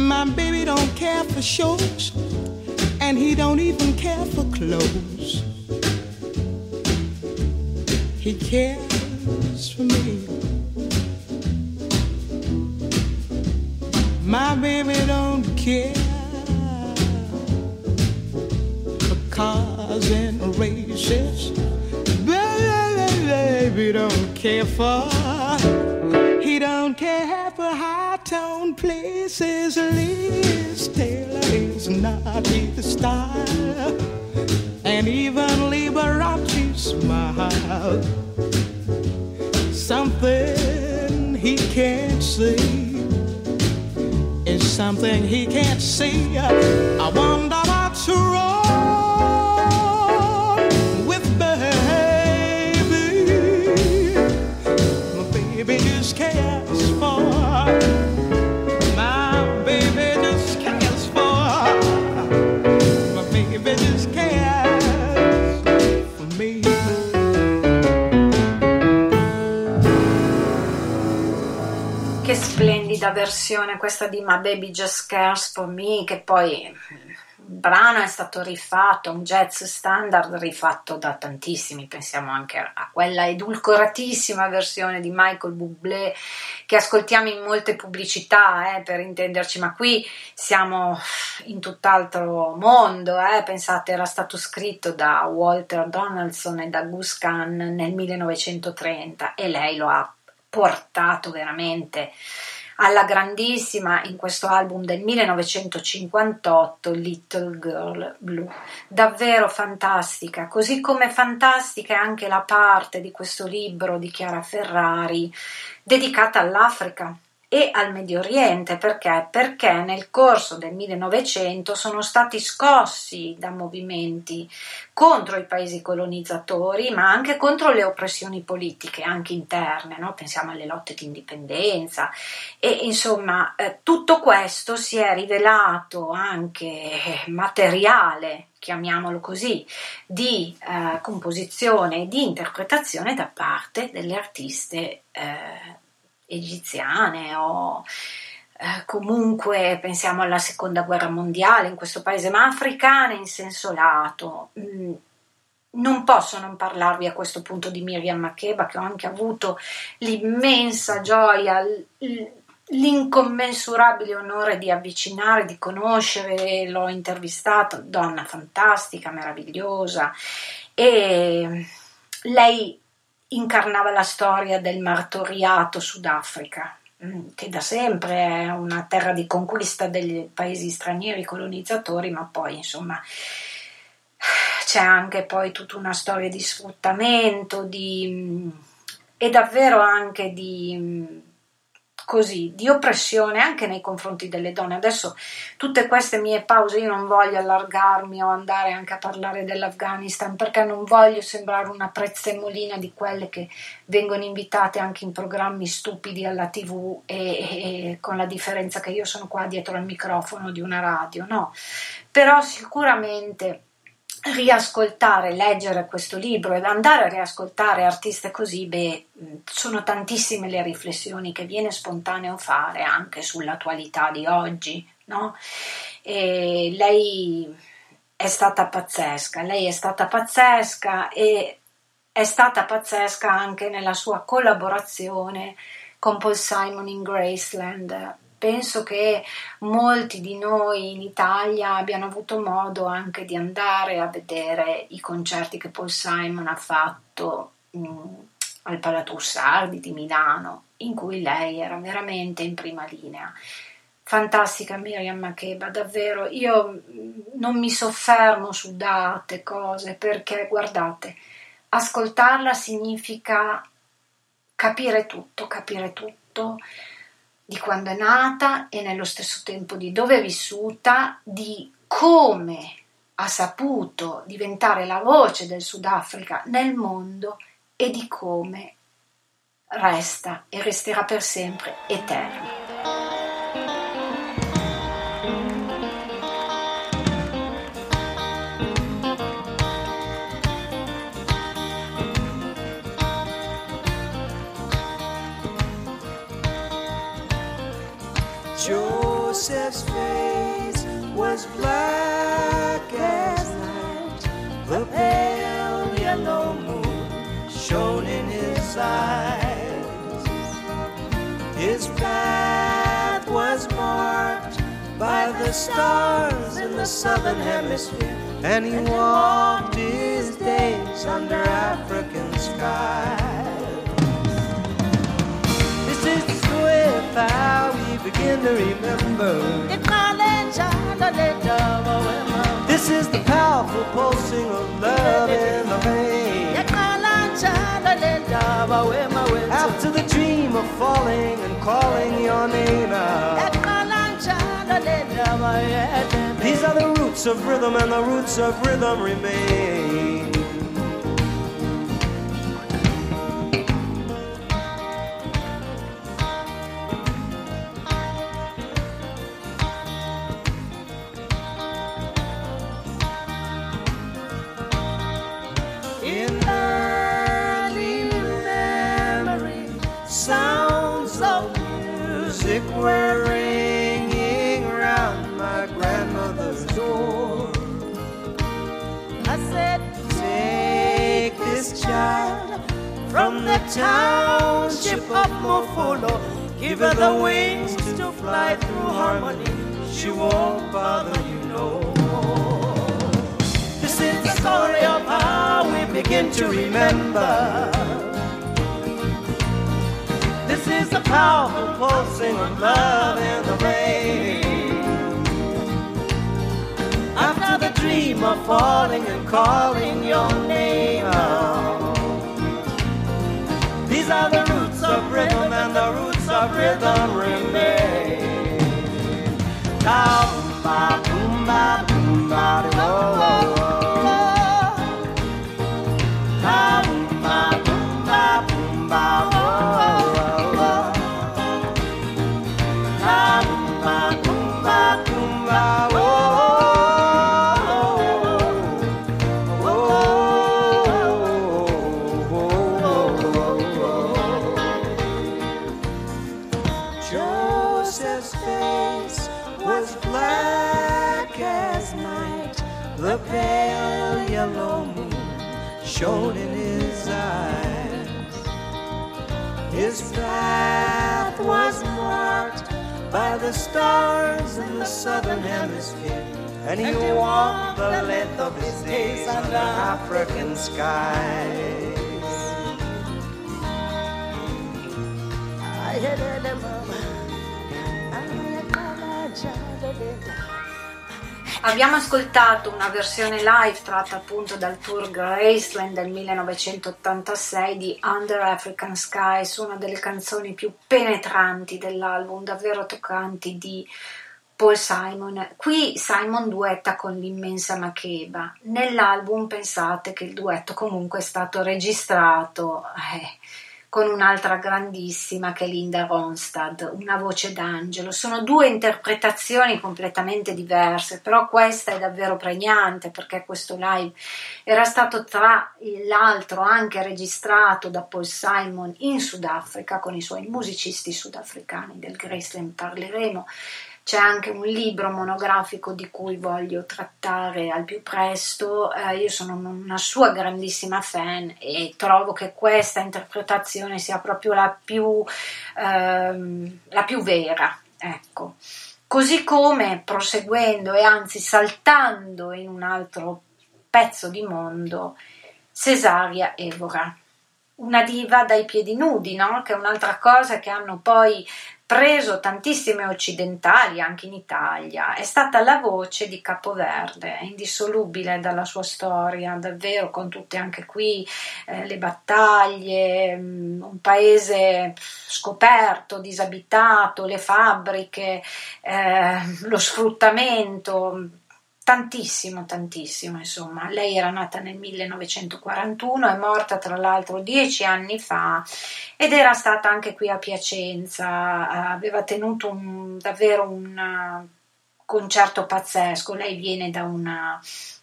[0.09, 2.11] My baby don't care for shows,
[2.99, 5.43] and he don't even care for clothes.
[8.19, 10.25] He cares for me.
[14.25, 15.93] My baby don't care
[19.07, 21.51] for cars and races.
[22.25, 25.07] Baby don't care for.
[26.41, 28.98] He don't care for high tone play
[29.29, 29.77] places.
[29.77, 33.97] Liz Taylor is not his style,
[34.83, 38.01] and even Liberace smile.
[39.71, 43.05] Something he can't see
[44.45, 46.37] is something he can't see.
[46.37, 48.57] I wonder what's wrong
[51.05, 52.15] with baby.
[55.15, 57.98] My baby just cares for.
[72.99, 76.75] Splendida versione questa di My Baby Just Cares for Me, che poi il
[77.37, 84.49] brano è stato rifatto, un jazz standard rifatto da tantissimi, pensiamo anche a quella edulcoratissima
[84.49, 86.13] versione di Michael Bublé
[86.65, 90.99] che ascoltiamo in molte pubblicità, eh, per intenderci, ma qui siamo
[91.45, 93.43] in tutt'altro mondo, eh.
[93.43, 99.77] pensate era stato scritto da Walter Donaldson e da Gus Kahn nel 1930 e lei
[99.77, 100.13] lo ha
[100.49, 102.11] portato veramente
[102.81, 108.47] alla grandissima in questo album del 1958 Little Girl Blue.
[108.87, 115.31] Davvero fantastica così come fantastica è anche la parte di questo libro di Chiara Ferrari
[115.83, 117.15] dedicata all'Africa
[117.51, 119.27] e al Medio Oriente perché?
[119.31, 124.47] Perché nel corso del 1900 sono stati scossi da movimenti
[124.93, 130.13] contro i paesi colonizzatori, ma anche contro le oppressioni politiche, anche interne, no?
[130.13, 132.11] pensiamo alle lotte di indipendenza
[132.59, 139.65] e insomma eh, tutto questo si è rivelato anche materiale chiamiamolo così,
[140.05, 145.87] di eh, composizione e di interpretazione da parte delle artiste eh,
[146.29, 147.83] egiziane o
[148.61, 154.49] eh, comunque pensiamo alla seconda guerra mondiale in questo paese, ma africane in senso lato.
[154.59, 154.93] Mm,
[155.71, 159.57] non posso non parlarvi a questo punto di Miriam Makeba, che ho anche avuto
[159.99, 161.63] l'immensa gioia,
[162.71, 170.11] l'incommensurabile onore di avvicinare, di conoscere, l'ho intervistata, donna fantastica, meravigliosa,
[170.73, 171.65] e
[172.23, 172.78] lei
[173.29, 179.87] incarnava la storia del martoriato Sudafrica, mm, che da sempre è una terra di conquista
[179.87, 183.01] dei paesi stranieri colonizzatori, ma poi insomma
[184.65, 188.51] c'è anche poi tutta una storia di sfruttamento di,
[189.17, 191.27] e davvero anche di
[192.09, 194.73] così di oppressione anche nei confronti delle donne.
[194.73, 195.15] Adesso
[195.57, 200.63] tutte queste mie pause io non voglio allargarmi o andare anche a parlare dell'Afghanistan perché
[200.63, 203.47] non voglio sembrare una prezzemolina di quelle che
[203.85, 209.05] vengono invitate anche in programmi stupidi alla TV e, e con la differenza che io
[209.05, 211.53] sono qua dietro al microfono di una radio, no.
[212.09, 213.65] Però sicuramente
[214.21, 219.07] riascoltare, leggere questo libro ed andare a riascoltare artiste così, beh,
[219.45, 225.35] sono tantissime le riflessioni che viene spontaneo fare anche sull'attualità di oggi, no?
[226.01, 227.55] E lei
[228.15, 231.59] è stata pazzesca, lei è stata pazzesca e
[232.11, 235.55] è stata pazzesca anche nella sua collaborazione
[235.99, 239.23] con Paul Simon in Graceland penso che
[239.59, 245.59] molti di noi in Italia abbiano avuto modo anche di andare a vedere i concerti
[245.59, 248.13] che Paul Simon ha fatto mh, mm,
[248.63, 253.31] al Palatussardi di Milano, in cui lei era veramente in prima linea.
[254.03, 256.27] Fantastica Miriam Makeba, davvero.
[256.27, 256.81] Io
[257.35, 261.15] non mi soffermo su date, cose, perché guardate,
[261.69, 263.63] ascoltarla significa
[264.55, 266.57] capire tutto, capire tutto
[267.49, 272.75] di quando è nata e nello stesso tempo di dove è vissuta, di come
[273.15, 277.37] ha saputo diventare la voce del Sudafrica nel mondo
[277.75, 278.75] e di come
[279.65, 282.68] resta e resterà per sempre eterna.
[315.49, 318.15] the stars in the southern hemisphere.
[318.43, 321.41] And he walked his days under
[321.73, 323.65] African skies.
[325.87, 329.33] This is with how we begin to remember.
[332.67, 336.57] This is the powerful pulsing of love in the vein.
[339.51, 343.48] After the dream of falling and calling your name out.
[344.69, 350.18] These are the roots of rhythm, and the roots of rhythm remain.
[383.73, 386.19] Township of Mofolo.
[386.59, 389.45] Give her the wings to fly through harmony.
[389.91, 392.75] She won't bother you no more.
[393.81, 397.71] This is the story of how we begin to remember.
[400.47, 404.43] This is the powerful pulsing of love in the rain.
[407.15, 411.05] After the dream of falling and calling your name.
[414.09, 418.57] These are the roots of rhythm and the roots of rhythm remain.
[419.83, 420.25] Ba,
[421.05, 423.58] boom, ba, boom, ba, do, oh,
[463.49, 466.23] the stars in the southern hemisphere.
[466.67, 471.89] And he walked the length of his days under African skies.
[481.61, 488.95] Abbiamo ascoltato una versione live tratta appunto dal tour Graceland del 1986 di Under African
[488.95, 493.85] Skies, una delle canzoni più penetranti dell'album, davvero toccanti di
[494.55, 495.49] Paul Simon.
[495.57, 498.55] Qui Simon duetta con l'immensa Makeba.
[498.63, 502.83] Nell'album pensate che il duetto comunque è stato registrato
[503.13, 503.38] eh,
[503.89, 508.11] con un'altra grandissima che è Linda Ronstadt, una voce d'angelo.
[508.11, 514.13] Sono due interpretazioni completamente diverse, però questa è davvero pregnante perché questo live
[514.63, 515.73] era stato tra
[516.07, 522.73] l'altro anche registrato da Paul Simon in Sudafrica con i suoi musicisti sudafricani del Graceland
[522.73, 523.47] parleremo.
[524.09, 528.91] C'è anche un libro monografico di cui voglio trattare al più presto.
[528.91, 534.75] Eh, io sono una sua grandissima fan e trovo che questa interpretazione sia proprio la
[534.83, 535.23] più,
[535.77, 537.79] ehm, la più vera.
[537.99, 538.55] Ecco.
[539.05, 543.43] Così come proseguendo e anzi saltando in un altro
[543.91, 545.17] pezzo di mondo,
[545.71, 547.15] Cesaria Evora
[547.79, 549.61] una diva dai piedi nudi, no?
[549.61, 551.45] che è un'altra cosa che hanno poi
[551.89, 558.83] preso tantissime occidentali anche in Italia, è stata la voce di Capoverde, indissolubile dalla sua
[558.83, 561.27] storia, davvero con tutte anche qui
[561.65, 568.43] eh, le battaglie, un paese scoperto, disabitato, le fabbriche,
[568.81, 571.27] eh, lo sfruttamento,
[571.89, 573.89] tantissimo, tantissimo, insomma.
[573.89, 578.63] Lei era nata nel 1941, è morta tra l'altro dieci anni fa
[579.17, 584.45] ed era stata anche qui a Piacenza, aveva tenuto un, davvero un
[585.03, 586.35] concerto pazzesco.
[586.35, 587.59] Lei viene da una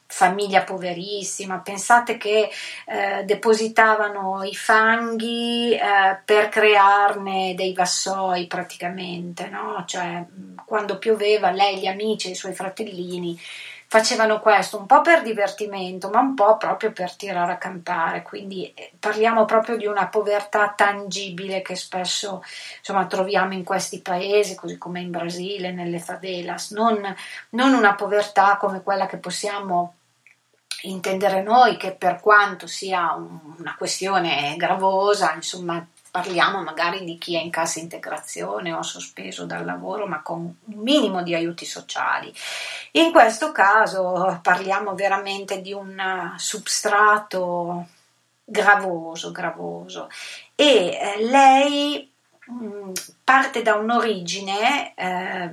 [0.08, 2.50] famiglia poverissima, pensate che
[2.86, 9.84] eh, depositavano i fanghi eh, per crearne dei vassoi praticamente, no?
[9.86, 10.24] cioè
[10.64, 13.38] quando pioveva lei, gli amici e i suoi fratellini
[13.88, 18.22] facevano questo un po' per divertimento, ma un po' proprio per tirare a campare.
[18.22, 22.42] Quindi eh, parliamo proprio di una povertà tangibile che spesso
[22.78, 27.14] insomma, troviamo in questi paesi, così come in Brasile, nelle favelas, non,
[27.50, 29.94] non una povertà come quella che possiamo
[30.82, 35.84] intendere noi, che per quanto sia un, una questione gravosa, insomma,
[36.16, 40.54] parliamo magari di chi è in cassa integrazione o sospeso dal lavoro ma con un
[40.64, 42.32] minimo di aiuti sociali.
[42.92, 47.88] In questo caso parliamo veramente di un substrato
[48.42, 50.08] gravoso, gravoso
[50.54, 52.10] e eh, lei
[52.46, 52.92] mh, mm,
[53.22, 55.50] parte da un'origine eh,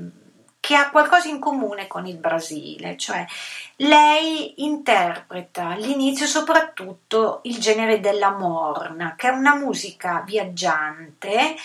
[0.63, 3.25] che ha qualcosa in comune con il Brasile, cioè
[3.75, 11.55] lei interpreta all'inizio soprattutto il genere della morna, che è una musica viaggiante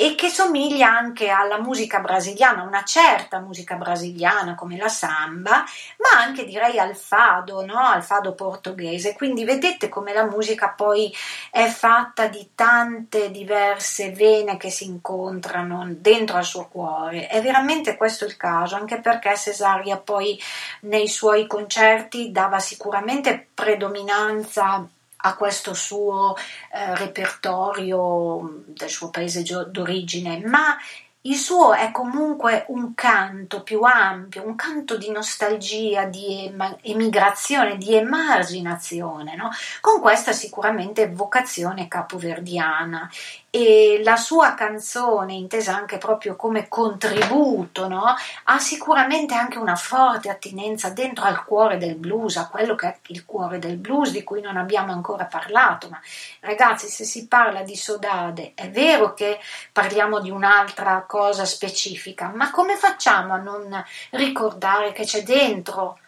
[0.00, 5.64] e che somiglia anche alla musica brasiliana, una certa musica brasiliana come la samba,
[5.96, 7.80] ma anche direi al fado, no?
[7.80, 9.16] al fado portoghese.
[9.16, 11.12] Quindi vedete come la musica poi
[11.50, 17.26] è fatta di tante diverse vene che si incontrano dentro al suo cuore.
[17.26, 20.40] È veramente questo il caso, anche perché Cesaria poi
[20.82, 24.88] nei suoi concerti dava sicuramente predominanza
[25.20, 30.76] a questo suo eh, repertorio del suo paese d'origine, ma
[31.22, 36.50] il suo è comunque un canto più ampio, un canto di nostalgia, di
[36.82, 39.50] emigrazione, di emarginazione, no?
[39.80, 43.10] con questa sicuramente vocazione capoverdiana
[43.50, 48.14] e la sua canzone, intesa anche proprio come contributo, no?
[48.44, 52.96] ha sicuramente anche una forte attinenza dentro al cuore del blues, a quello che è
[53.06, 55.88] il cuore del blues di cui non abbiamo ancora parlato.
[55.88, 55.98] Ma
[56.40, 59.38] ragazzi, se si parla di Sodade, è vero che
[59.72, 65.98] parliamo di un'altra cosa specifica, ma come facciamo a non ricordare che c'è dentro?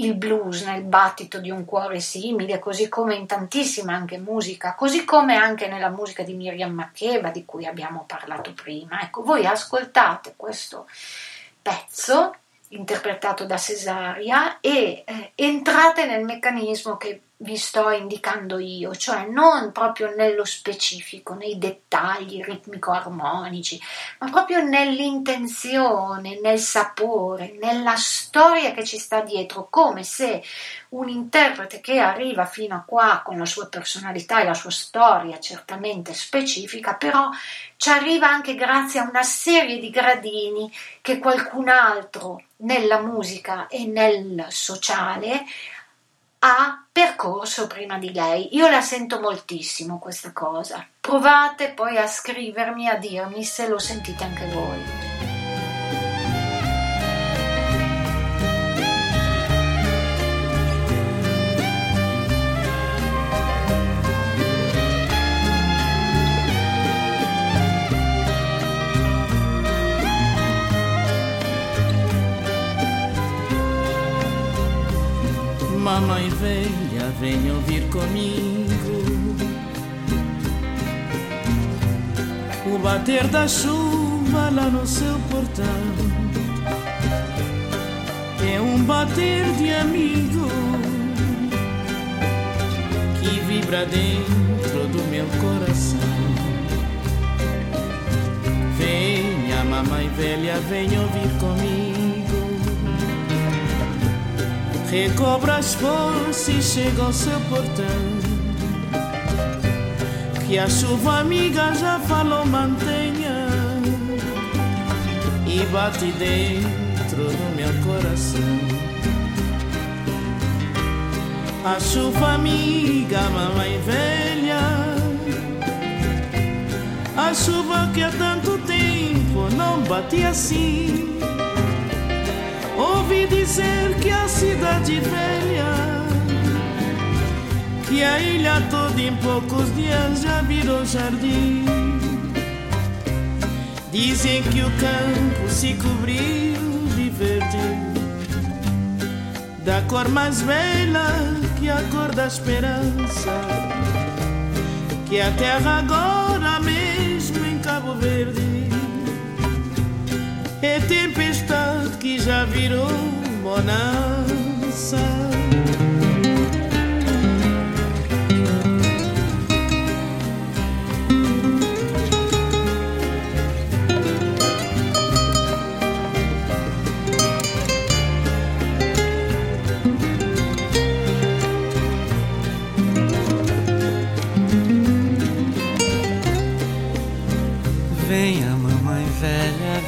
[0.00, 5.04] Il blues nel battito di un cuore simile, così come in tantissima anche musica, così
[5.04, 9.00] come anche nella musica di Miriam Makeba di cui abbiamo parlato prima.
[9.00, 10.86] Ecco, voi ascoltate questo
[11.60, 12.34] pezzo
[12.68, 19.70] interpretato da Cesaria e eh, entrate nel meccanismo che vi sto indicando io, cioè non
[19.70, 23.80] proprio nello specifico, nei dettagli ritmico-armonici,
[24.18, 30.42] ma proprio nell'intenzione, nel sapore, nella storia che ci sta dietro, come se
[30.90, 35.38] un interprete che arriva fino a qua con la sua personalità e la sua storia
[35.38, 37.30] certamente specifica, però
[37.76, 43.86] ci arriva anche grazie a una serie di gradini che qualcun altro nella musica e
[43.86, 45.44] nel sociale
[46.40, 48.54] ha percorso prima di lei.
[48.56, 50.86] Io la sento moltissimo questa cosa.
[51.00, 54.97] Provate poi a scrivermi, a dirmi se lo sentite anche voi.
[77.18, 79.36] Velha, vem ouvir comigo.
[82.66, 85.64] O bater da chuva lá no seu portão
[88.54, 90.48] É um bater de amigo
[93.20, 95.98] Que vibra dentro do meu coração.
[98.76, 101.87] Venha, mamãe velha, vem ouvir comigo
[104.90, 108.28] recobra as forças e chega ao seu portão.
[110.46, 113.46] Que a chuva amiga já falou, mantenha
[115.46, 118.78] e bate dentro do meu coração.
[121.64, 124.60] A chuva amiga, mamãe velha,
[127.14, 131.08] a chuva que há tanto tempo não bate assim
[132.78, 134.57] Ouvi dizer que a cidade
[137.98, 141.64] que a ilha toda em poucos dias já virou jardim.
[143.90, 147.58] Dizem que o campo se cobriu de verde,
[149.64, 151.08] da cor mais bela
[151.58, 153.34] que a cor da esperança,
[155.08, 158.68] que a terra agora mesmo em Cabo Verde
[160.62, 162.92] é tempestade que já virou
[163.42, 164.98] bonança.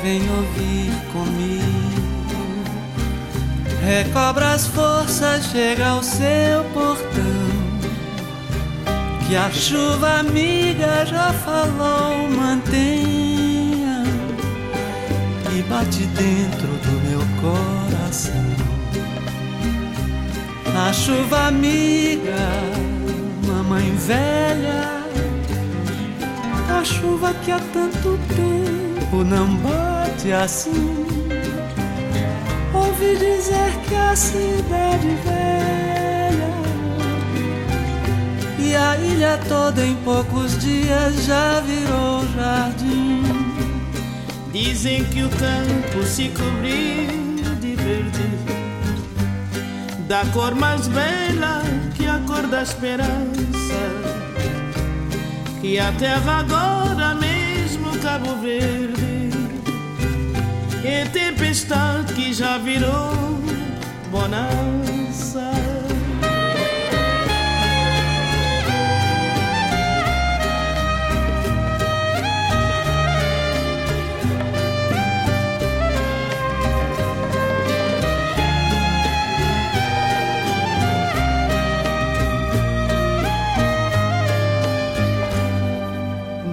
[0.03, 1.81] Vem ouvir comigo.
[3.85, 7.51] Recobra as forças, chega ao seu portão.
[9.27, 14.03] que a chuva amiga já falou, mantenha
[15.57, 18.35] e bate dentro do meu coração.
[20.89, 22.49] A chuva amiga,
[23.47, 25.05] mamãe velha,
[26.77, 31.07] a chuva que há tanto tempo não bate assim.
[32.73, 36.51] Ouvi dizer que a cidade velha
[38.59, 43.23] e a ilha toda em poucos dias já virou jardim.
[44.53, 48.39] Dizem que o campo se cobriu de verde,
[50.09, 51.63] da cor mais bela
[51.95, 53.11] que a cor da esperança.
[55.61, 58.90] Que a terra agora mesmo Cabo Verde
[60.85, 63.13] é tempestade que já virou
[64.11, 65.51] bonança.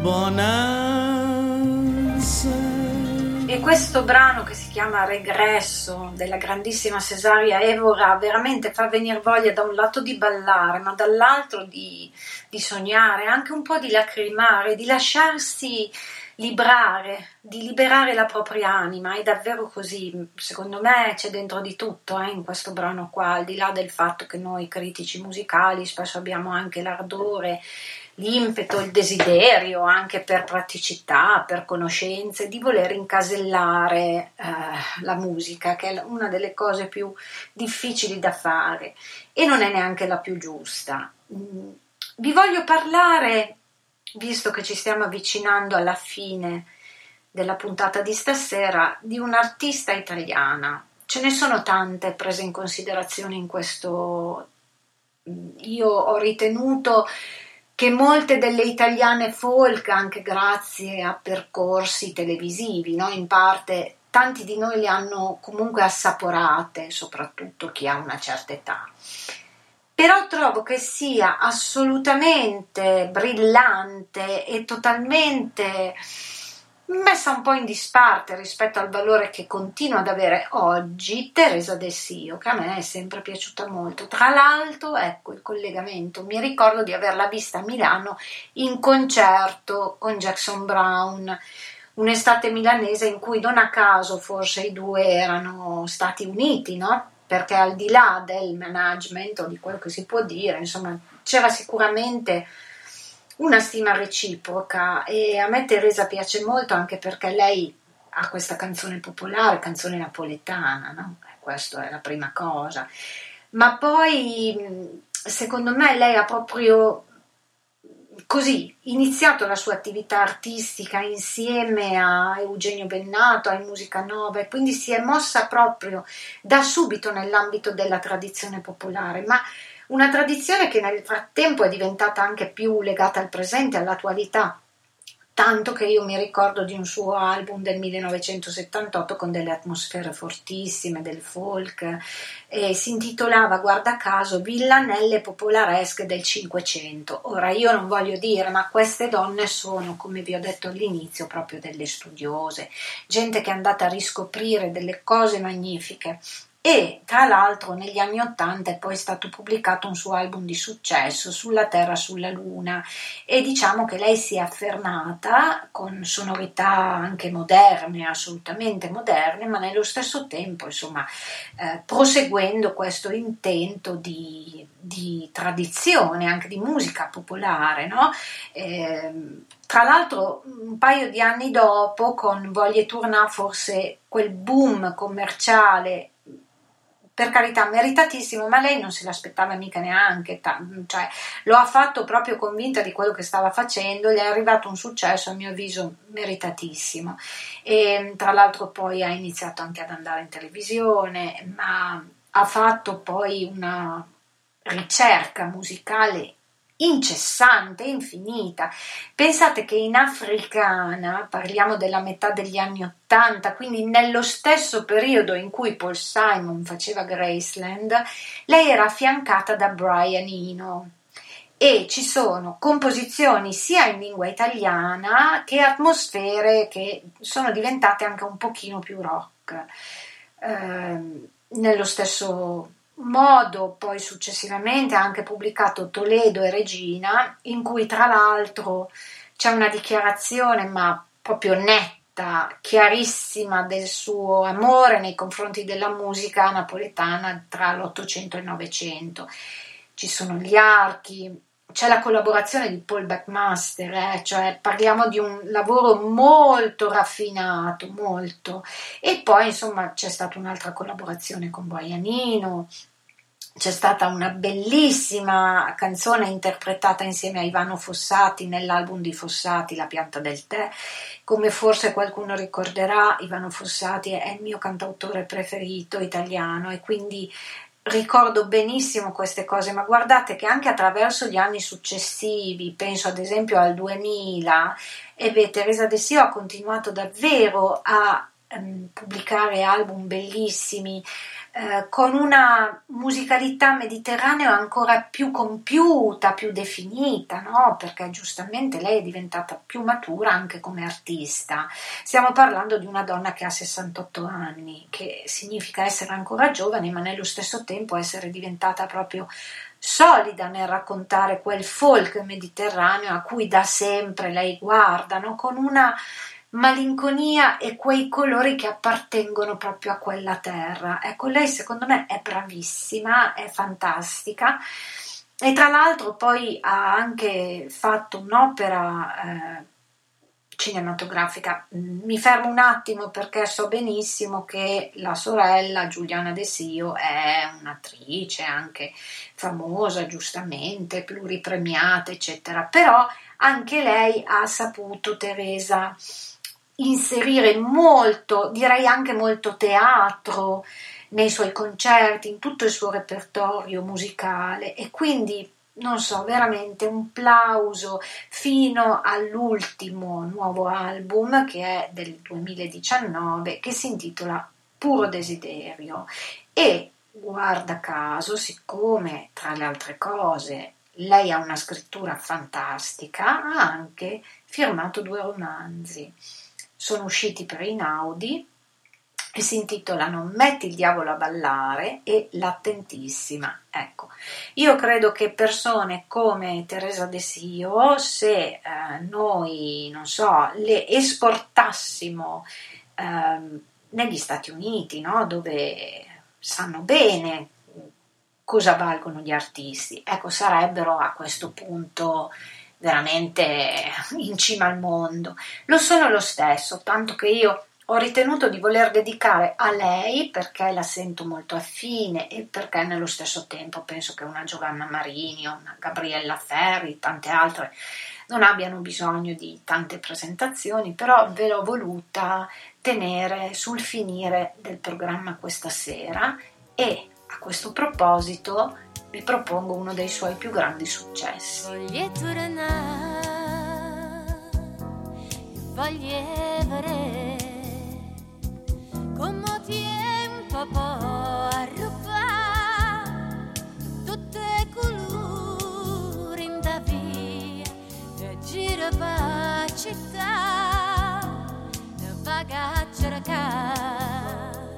[0.04, 0.68] Bonanza.
[3.62, 9.64] Questo brano che si chiama Regresso della grandissima Cesaria Evora veramente fa venire voglia da
[9.64, 12.12] un lato di ballare, ma dall'altro di,
[12.50, 15.92] di sognare, anche un po' di lacrimare, di lasciarsi
[16.36, 19.16] librare, di liberare la propria anima.
[19.16, 20.30] È davvero così.
[20.36, 23.90] Secondo me c'è dentro di tutto eh, in questo brano qua, al di là del
[23.90, 27.60] fatto che noi critici musicali spesso abbiamo anche l'ardore
[28.20, 34.44] l'impeto, il desiderio anche per praticità, per conoscenze, di voler incasellare eh,
[35.02, 37.14] la musica, che è una delle cose più
[37.54, 38.96] difficili da fare
[39.34, 41.12] e non è neanche la più giusta.
[41.34, 41.72] Mm,
[42.18, 43.58] Vi voglio parlare,
[44.16, 46.66] visto che ci stiamo avvicinando alla fine
[47.30, 50.84] della puntata di stasera, di un'artista italiana.
[51.06, 54.48] Ce ne sono tante prese in considerazione in questo.
[55.58, 57.06] Io ho ritenuto
[57.78, 63.08] che molte delle italiane folk, anche grazie a percorsi televisivi, no?
[63.10, 68.90] in parte tanti di noi le hanno comunque assaporate, soprattutto chi ha una certa età.
[69.94, 75.94] Però trovo che sia assolutamente brillante e totalmente
[76.88, 81.90] messa un po' in disparte rispetto al valore che continua ad avere oggi Teresa De
[81.90, 84.08] Sio, che a me è sempre piaciuta molto.
[84.08, 88.18] Tra l'altro, ecco il collegamento, mi ricordo di averla vista a Milano
[88.54, 91.38] in concerto con Jackson Brown,
[91.96, 97.12] un'estate milanese in cui non a caso forse i due erano stati uniti, no?
[97.28, 101.50] Perché al di là del management o di quello che si può dire, insomma, c'era
[101.50, 102.48] sicuramente
[103.38, 107.76] una stima reciproca e a me Teresa piace molto anche perché lei
[108.10, 111.18] ha questa canzone popolare, canzone napoletana, no?
[111.40, 112.88] Questa è la prima cosa.
[113.52, 117.06] Ma poi secondo me lei ha proprio
[118.26, 124.72] così iniziato la sua attività artistica insieme a Eugenio Bennato, a Musica Nova e quindi
[124.72, 126.04] si è mossa proprio
[126.42, 129.40] da subito nell'ambito della tradizione popolare, ma
[129.88, 134.60] una tradizione che nel frattempo è diventata anche più legata al presente, all'attualità,
[135.38, 141.04] tanto che io mi ricordo di un suo album del 1978 con delle atmosfere fortissime
[141.04, 141.86] del folk
[142.48, 147.20] e si intitolava guarda caso Villanelle popolaresche del Cinquecento.
[147.26, 151.60] Ora io non voglio dire, ma queste donne sono, come vi ho detto all'inizio, proprio
[151.60, 152.72] delle studiose,
[153.06, 156.18] gente che è andata a riscoprire delle cose magnifiche
[156.68, 161.32] e tra l'altro negli anni Ottanta è poi stato pubblicato un suo album di successo
[161.32, 162.84] sulla Terra sulla Luna
[163.24, 169.82] e diciamo che lei si è affermata con sonorità anche moderne, assolutamente moderne, ma nello
[169.82, 171.06] stesso tempo insomma
[171.56, 178.12] eh, proseguendo questo intento di, di, tradizione, anche di musica popolare, no?
[178.52, 179.14] Eh,
[179.66, 186.12] tra l'altro, un paio di anni dopo, con Voglie Tournant, forse quel boom commerciale
[187.18, 190.40] per carità, meritatissimo, ma lei non se l'aspettava mica neanche,
[190.86, 191.10] cioè,
[191.46, 195.32] lo ha fatto proprio convinta di quello che stava facendo, gli è arrivato un successo
[195.32, 197.18] a mio avviso meritatissimo.
[197.64, 203.52] E tra l'altro poi ha iniziato anche ad andare in televisione, ma ha fatto poi
[203.52, 204.08] una
[204.62, 206.37] ricerca musicale
[206.78, 208.70] incessante, infinita.
[209.16, 215.50] Pensate che in africana, parliamo della metà degli anni Ottanta, quindi nello stesso periodo in
[215.50, 217.94] cui Paul Simon faceva Graceland,
[218.46, 220.90] lei era affiancata da Brian Eno.
[221.60, 228.38] e ci sono composizioni sia in lingua italiana che atmosfere che sono diventate anche un
[228.38, 229.66] pochino più rock.
[230.40, 238.08] Eh, nello stesso modo poi successivamente ha anche pubblicato Toledo e Regina in cui tra
[238.08, 238.92] l'altro
[239.36, 247.46] c'è una dichiarazione ma proprio netta, chiarissima del suo amore nei confronti della musica napoletana
[247.48, 249.28] tra l'Ottocento e il Novecento.
[249.94, 255.42] Ci sono gli archi, c'è la collaborazione di Paul Backmaster, eh, cioè parliamo di un
[255.46, 258.64] lavoro molto raffinato, molto.
[259.00, 262.68] E poi insomma c'è stata un'altra collaborazione con Boianino,
[263.58, 270.20] c'è stata una bellissima canzone interpretata insieme a Ivano Fossati nell'album di Fossati, La pianta
[270.20, 270.70] del tè.
[271.24, 277.32] Come forse qualcuno ricorderà, Ivano Fossati è il mio cantautore preferito italiano e quindi
[277.90, 283.60] ricordo benissimo queste cose, ma guardate che anche attraverso gli anni successivi, penso ad esempio
[283.60, 284.78] al 2000,
[285.16, 291.04] e Teresa De Sio ha continuato davvero a um, pubblicare album bellissimi,
[291.52, 297.76] eh, con una musicalità mediterranea ancora più compiuta, più definita, no?
[297.80, 301.68] perché giustamente lei è diventata più matura anche come artista.
[302.04, 307.00] Stiamo parlando di una donna che ha 68 anni, che significa essere ancora giovane, ma
[307.00, 309.28] nello stesso tempo essere diventata proprio
[309.80, 315.36] solida nel raccontare quel folk mediterraneo a cui da sempre lei guarda, no?
[315.36, 315.96] con una
[316.50, 321.02] malinconia e quei colori che appartengono proprio a quella terra.
[321.02, 324.58] Ecco, lei secondo me è bravissima, è fantastica
[325.40, 329.66] e tra l'altro poi ha anche fatto un'opera eh,
[330.58, 331.68] cinematografica.
[331.70, 338.44] Mi fermo un attimo perché so benissimo che la sorella Giuliana De Sio è un'attrice
[338.44, 338.92] anche
[339.36, 343.06] famosa, giustamente, pluripremiata, eccetera, però
[343.38, 345.96] anche lei ha saputo, Teresa,
[346.78, 350.66] inserire molto, direi anche molto teatro
[351.10, 354.76] nei suoi concerti, in tutto il suo repertorio musicale.
[354.76, 355.50] E quindi
[355.80, 358.00] non so, veramente un plauso
[358.30, 366.06] fino all'ultimo nuovo album che è del 2019 che si intitola Puro Desiderio.
[366.54, 374.24] E guarda caso, siccome tra le altre cose lei ha una scrittura fantastica, ha anche
[374.46, 376.12] firmato due romanzi
[376.88, 378.48] sono usciti per Inaudi
[379.34, 383.64] e si intitolano Metti il diavolo a ballare e L'attentissima.
[383.70, 384.08] Ecco,
[384.54, 388.62] io credo che persone come Teresa De Sio, se eh,
[389.02, 392.46] noi, non so, le esportassimo
[392.96, 393.60] eh,
[393.90, 395.26] negli Stati Uniti, no?
[395.26, 396.06] dove
[396.40, 397.50] sanno bene
[398.46, 402.32] cosa valgono gli artisti, ecco, sarebbero a questo punto
[402.78, 403.84] veramente
[404.18, 405.36] in cima al mondo.
[405.66, 410.72] Lo sono lo stesso, tanto che io ho ritenuto di voler dedicare a lei perché
[410.72, 415.78] la sento molto affine e perché nello stesso tempo penso che una Giovanna Marini, una
[415.80, 417.74] Gabriella Ferri, tante altre
[418.28, 422.50] non abbiano bisogno di tante presentazioni, però ve l'ho voluta
[422.82, 426.38] tenere sul finire del programma questa sera
[426.76, 428.78] e a questo proposito
[429.10, 431.68] vi propongo uno dei suoi più grandi successi.
[431.68, 433.56] Voglio tornare,
[435.74, 436.26] voglio
[436.68, 437.36] vedere
[439.16, 442.66] come tempo può arrubare
[444.06, 447.66] tutte colori da via
[448.18, 448.38] per
[449.76, 451.20] città,
[452.00, 454.76] ne vaga a cercare,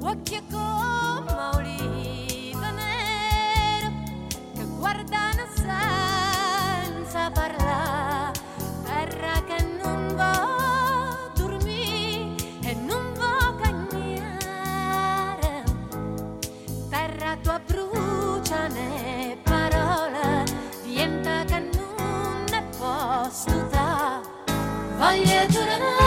[0.00, 0.93] occhio come
[25.04, 26.03] voglio tornare.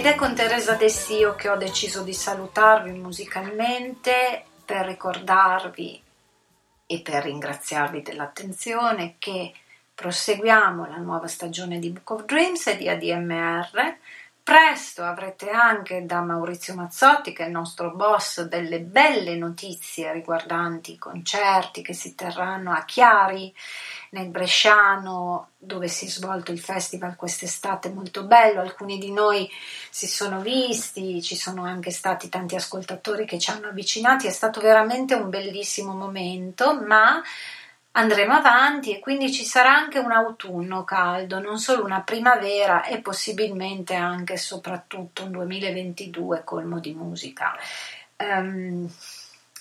[0.00, 6.02] Ed è con Teresa Dessio che ho deciso di salutarvi musicalmente per ricordarvi
[6.86, 9.52] e per ringraziarvi dell'attenzione che
[9.94, 13.96] proseguiamo la nuova stagione di Book of Dreams e di ADMR.
[14.42, 20.92] Presto avrete anche da Maurizio Mazzotti, che è il nostro boss, delle belle notizie riguardanti
[20.92, 23.54] i concerti che si terranno a Chiari,
[24.10, 28.60] nel Bresciano, dove si è svolto il festival quest'estate molto bello.
[28.60, 29.48] Alcuni di noi
[29.90, 34.60] si sono visti, ci sono anche stati tanti ascoltatori che ci hanno avvicinati, è stato
[34.60, 37.22] veramente un bellissimo momento, ma
[37.92, 43.00] andremo avanti e quindi ci sarà anche un autunno caldo, non solo una primavera e
[43.00, 47.56] possibilmente anche e soprattutto un 2022 colmo di musica.
[48.16, 48.88] Ehm,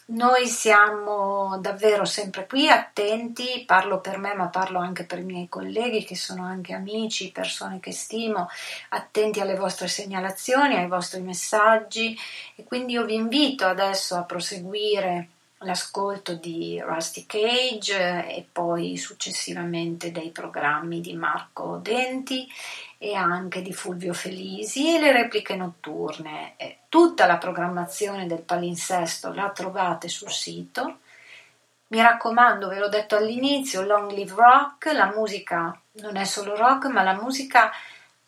[0.09, 5.47] noi siamo davvero sempre qui attenti, parlo per me ma parlo anche per i miei
[5.49, 8.47] colleghi che sono anche amici, persone che stimo,
[8.89, 12.17] attenti alle vostre segnalazioni, ai vostri messaggi
[12.55, 15.29] e quindi io vi invito adesso a proseguire
[15.59, 22.47] l'ascolto di Rusty Cage eh, e poi successivamente dei programmi di Marco Denti
[22.97, 26.55] e anche di Fulvio Felisi e le repliche notturne.
[26.89, 31.01] Tutta la programmazione del palinsesto la trovate sul sito.
[31.89, 36.85] Mi raccomando, ve l'ho detto all'inizio, Long Live Rock, la musica non è solo rock,
[36.87, 37.71] ma la musica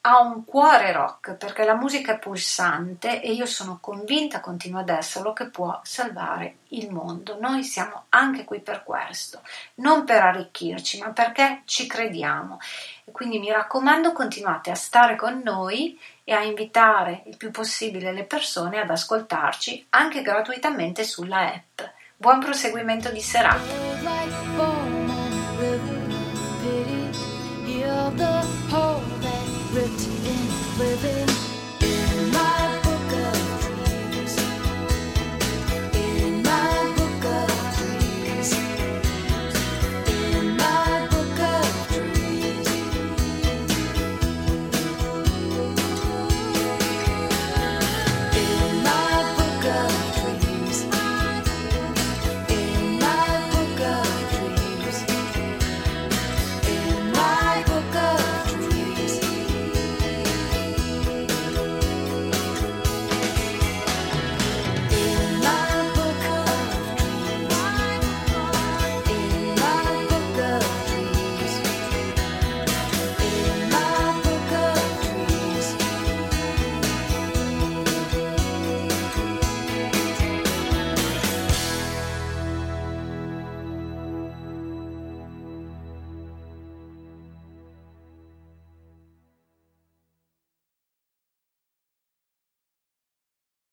[0.01, 4.89] ha un cuore rock, perché la musica è pulsante e io sono convinta, continuo ad
[4.89, 7.37] esserlo, che può salvare il mondo.
[7.39, 9.41] Noi siamo anche qui per questo,
[9.75, 12.59] non per arricchirci, ma perché ci crediamo.
[13.05, 18.11] E quindi mi raccomando, continuate a stare con noi e a invitare il più possibile
[18.11, 21.81] le persone ad ascoltarci anche gratuitamente sulla app.
[22.15, 24.41] Buon proseguimento di serata.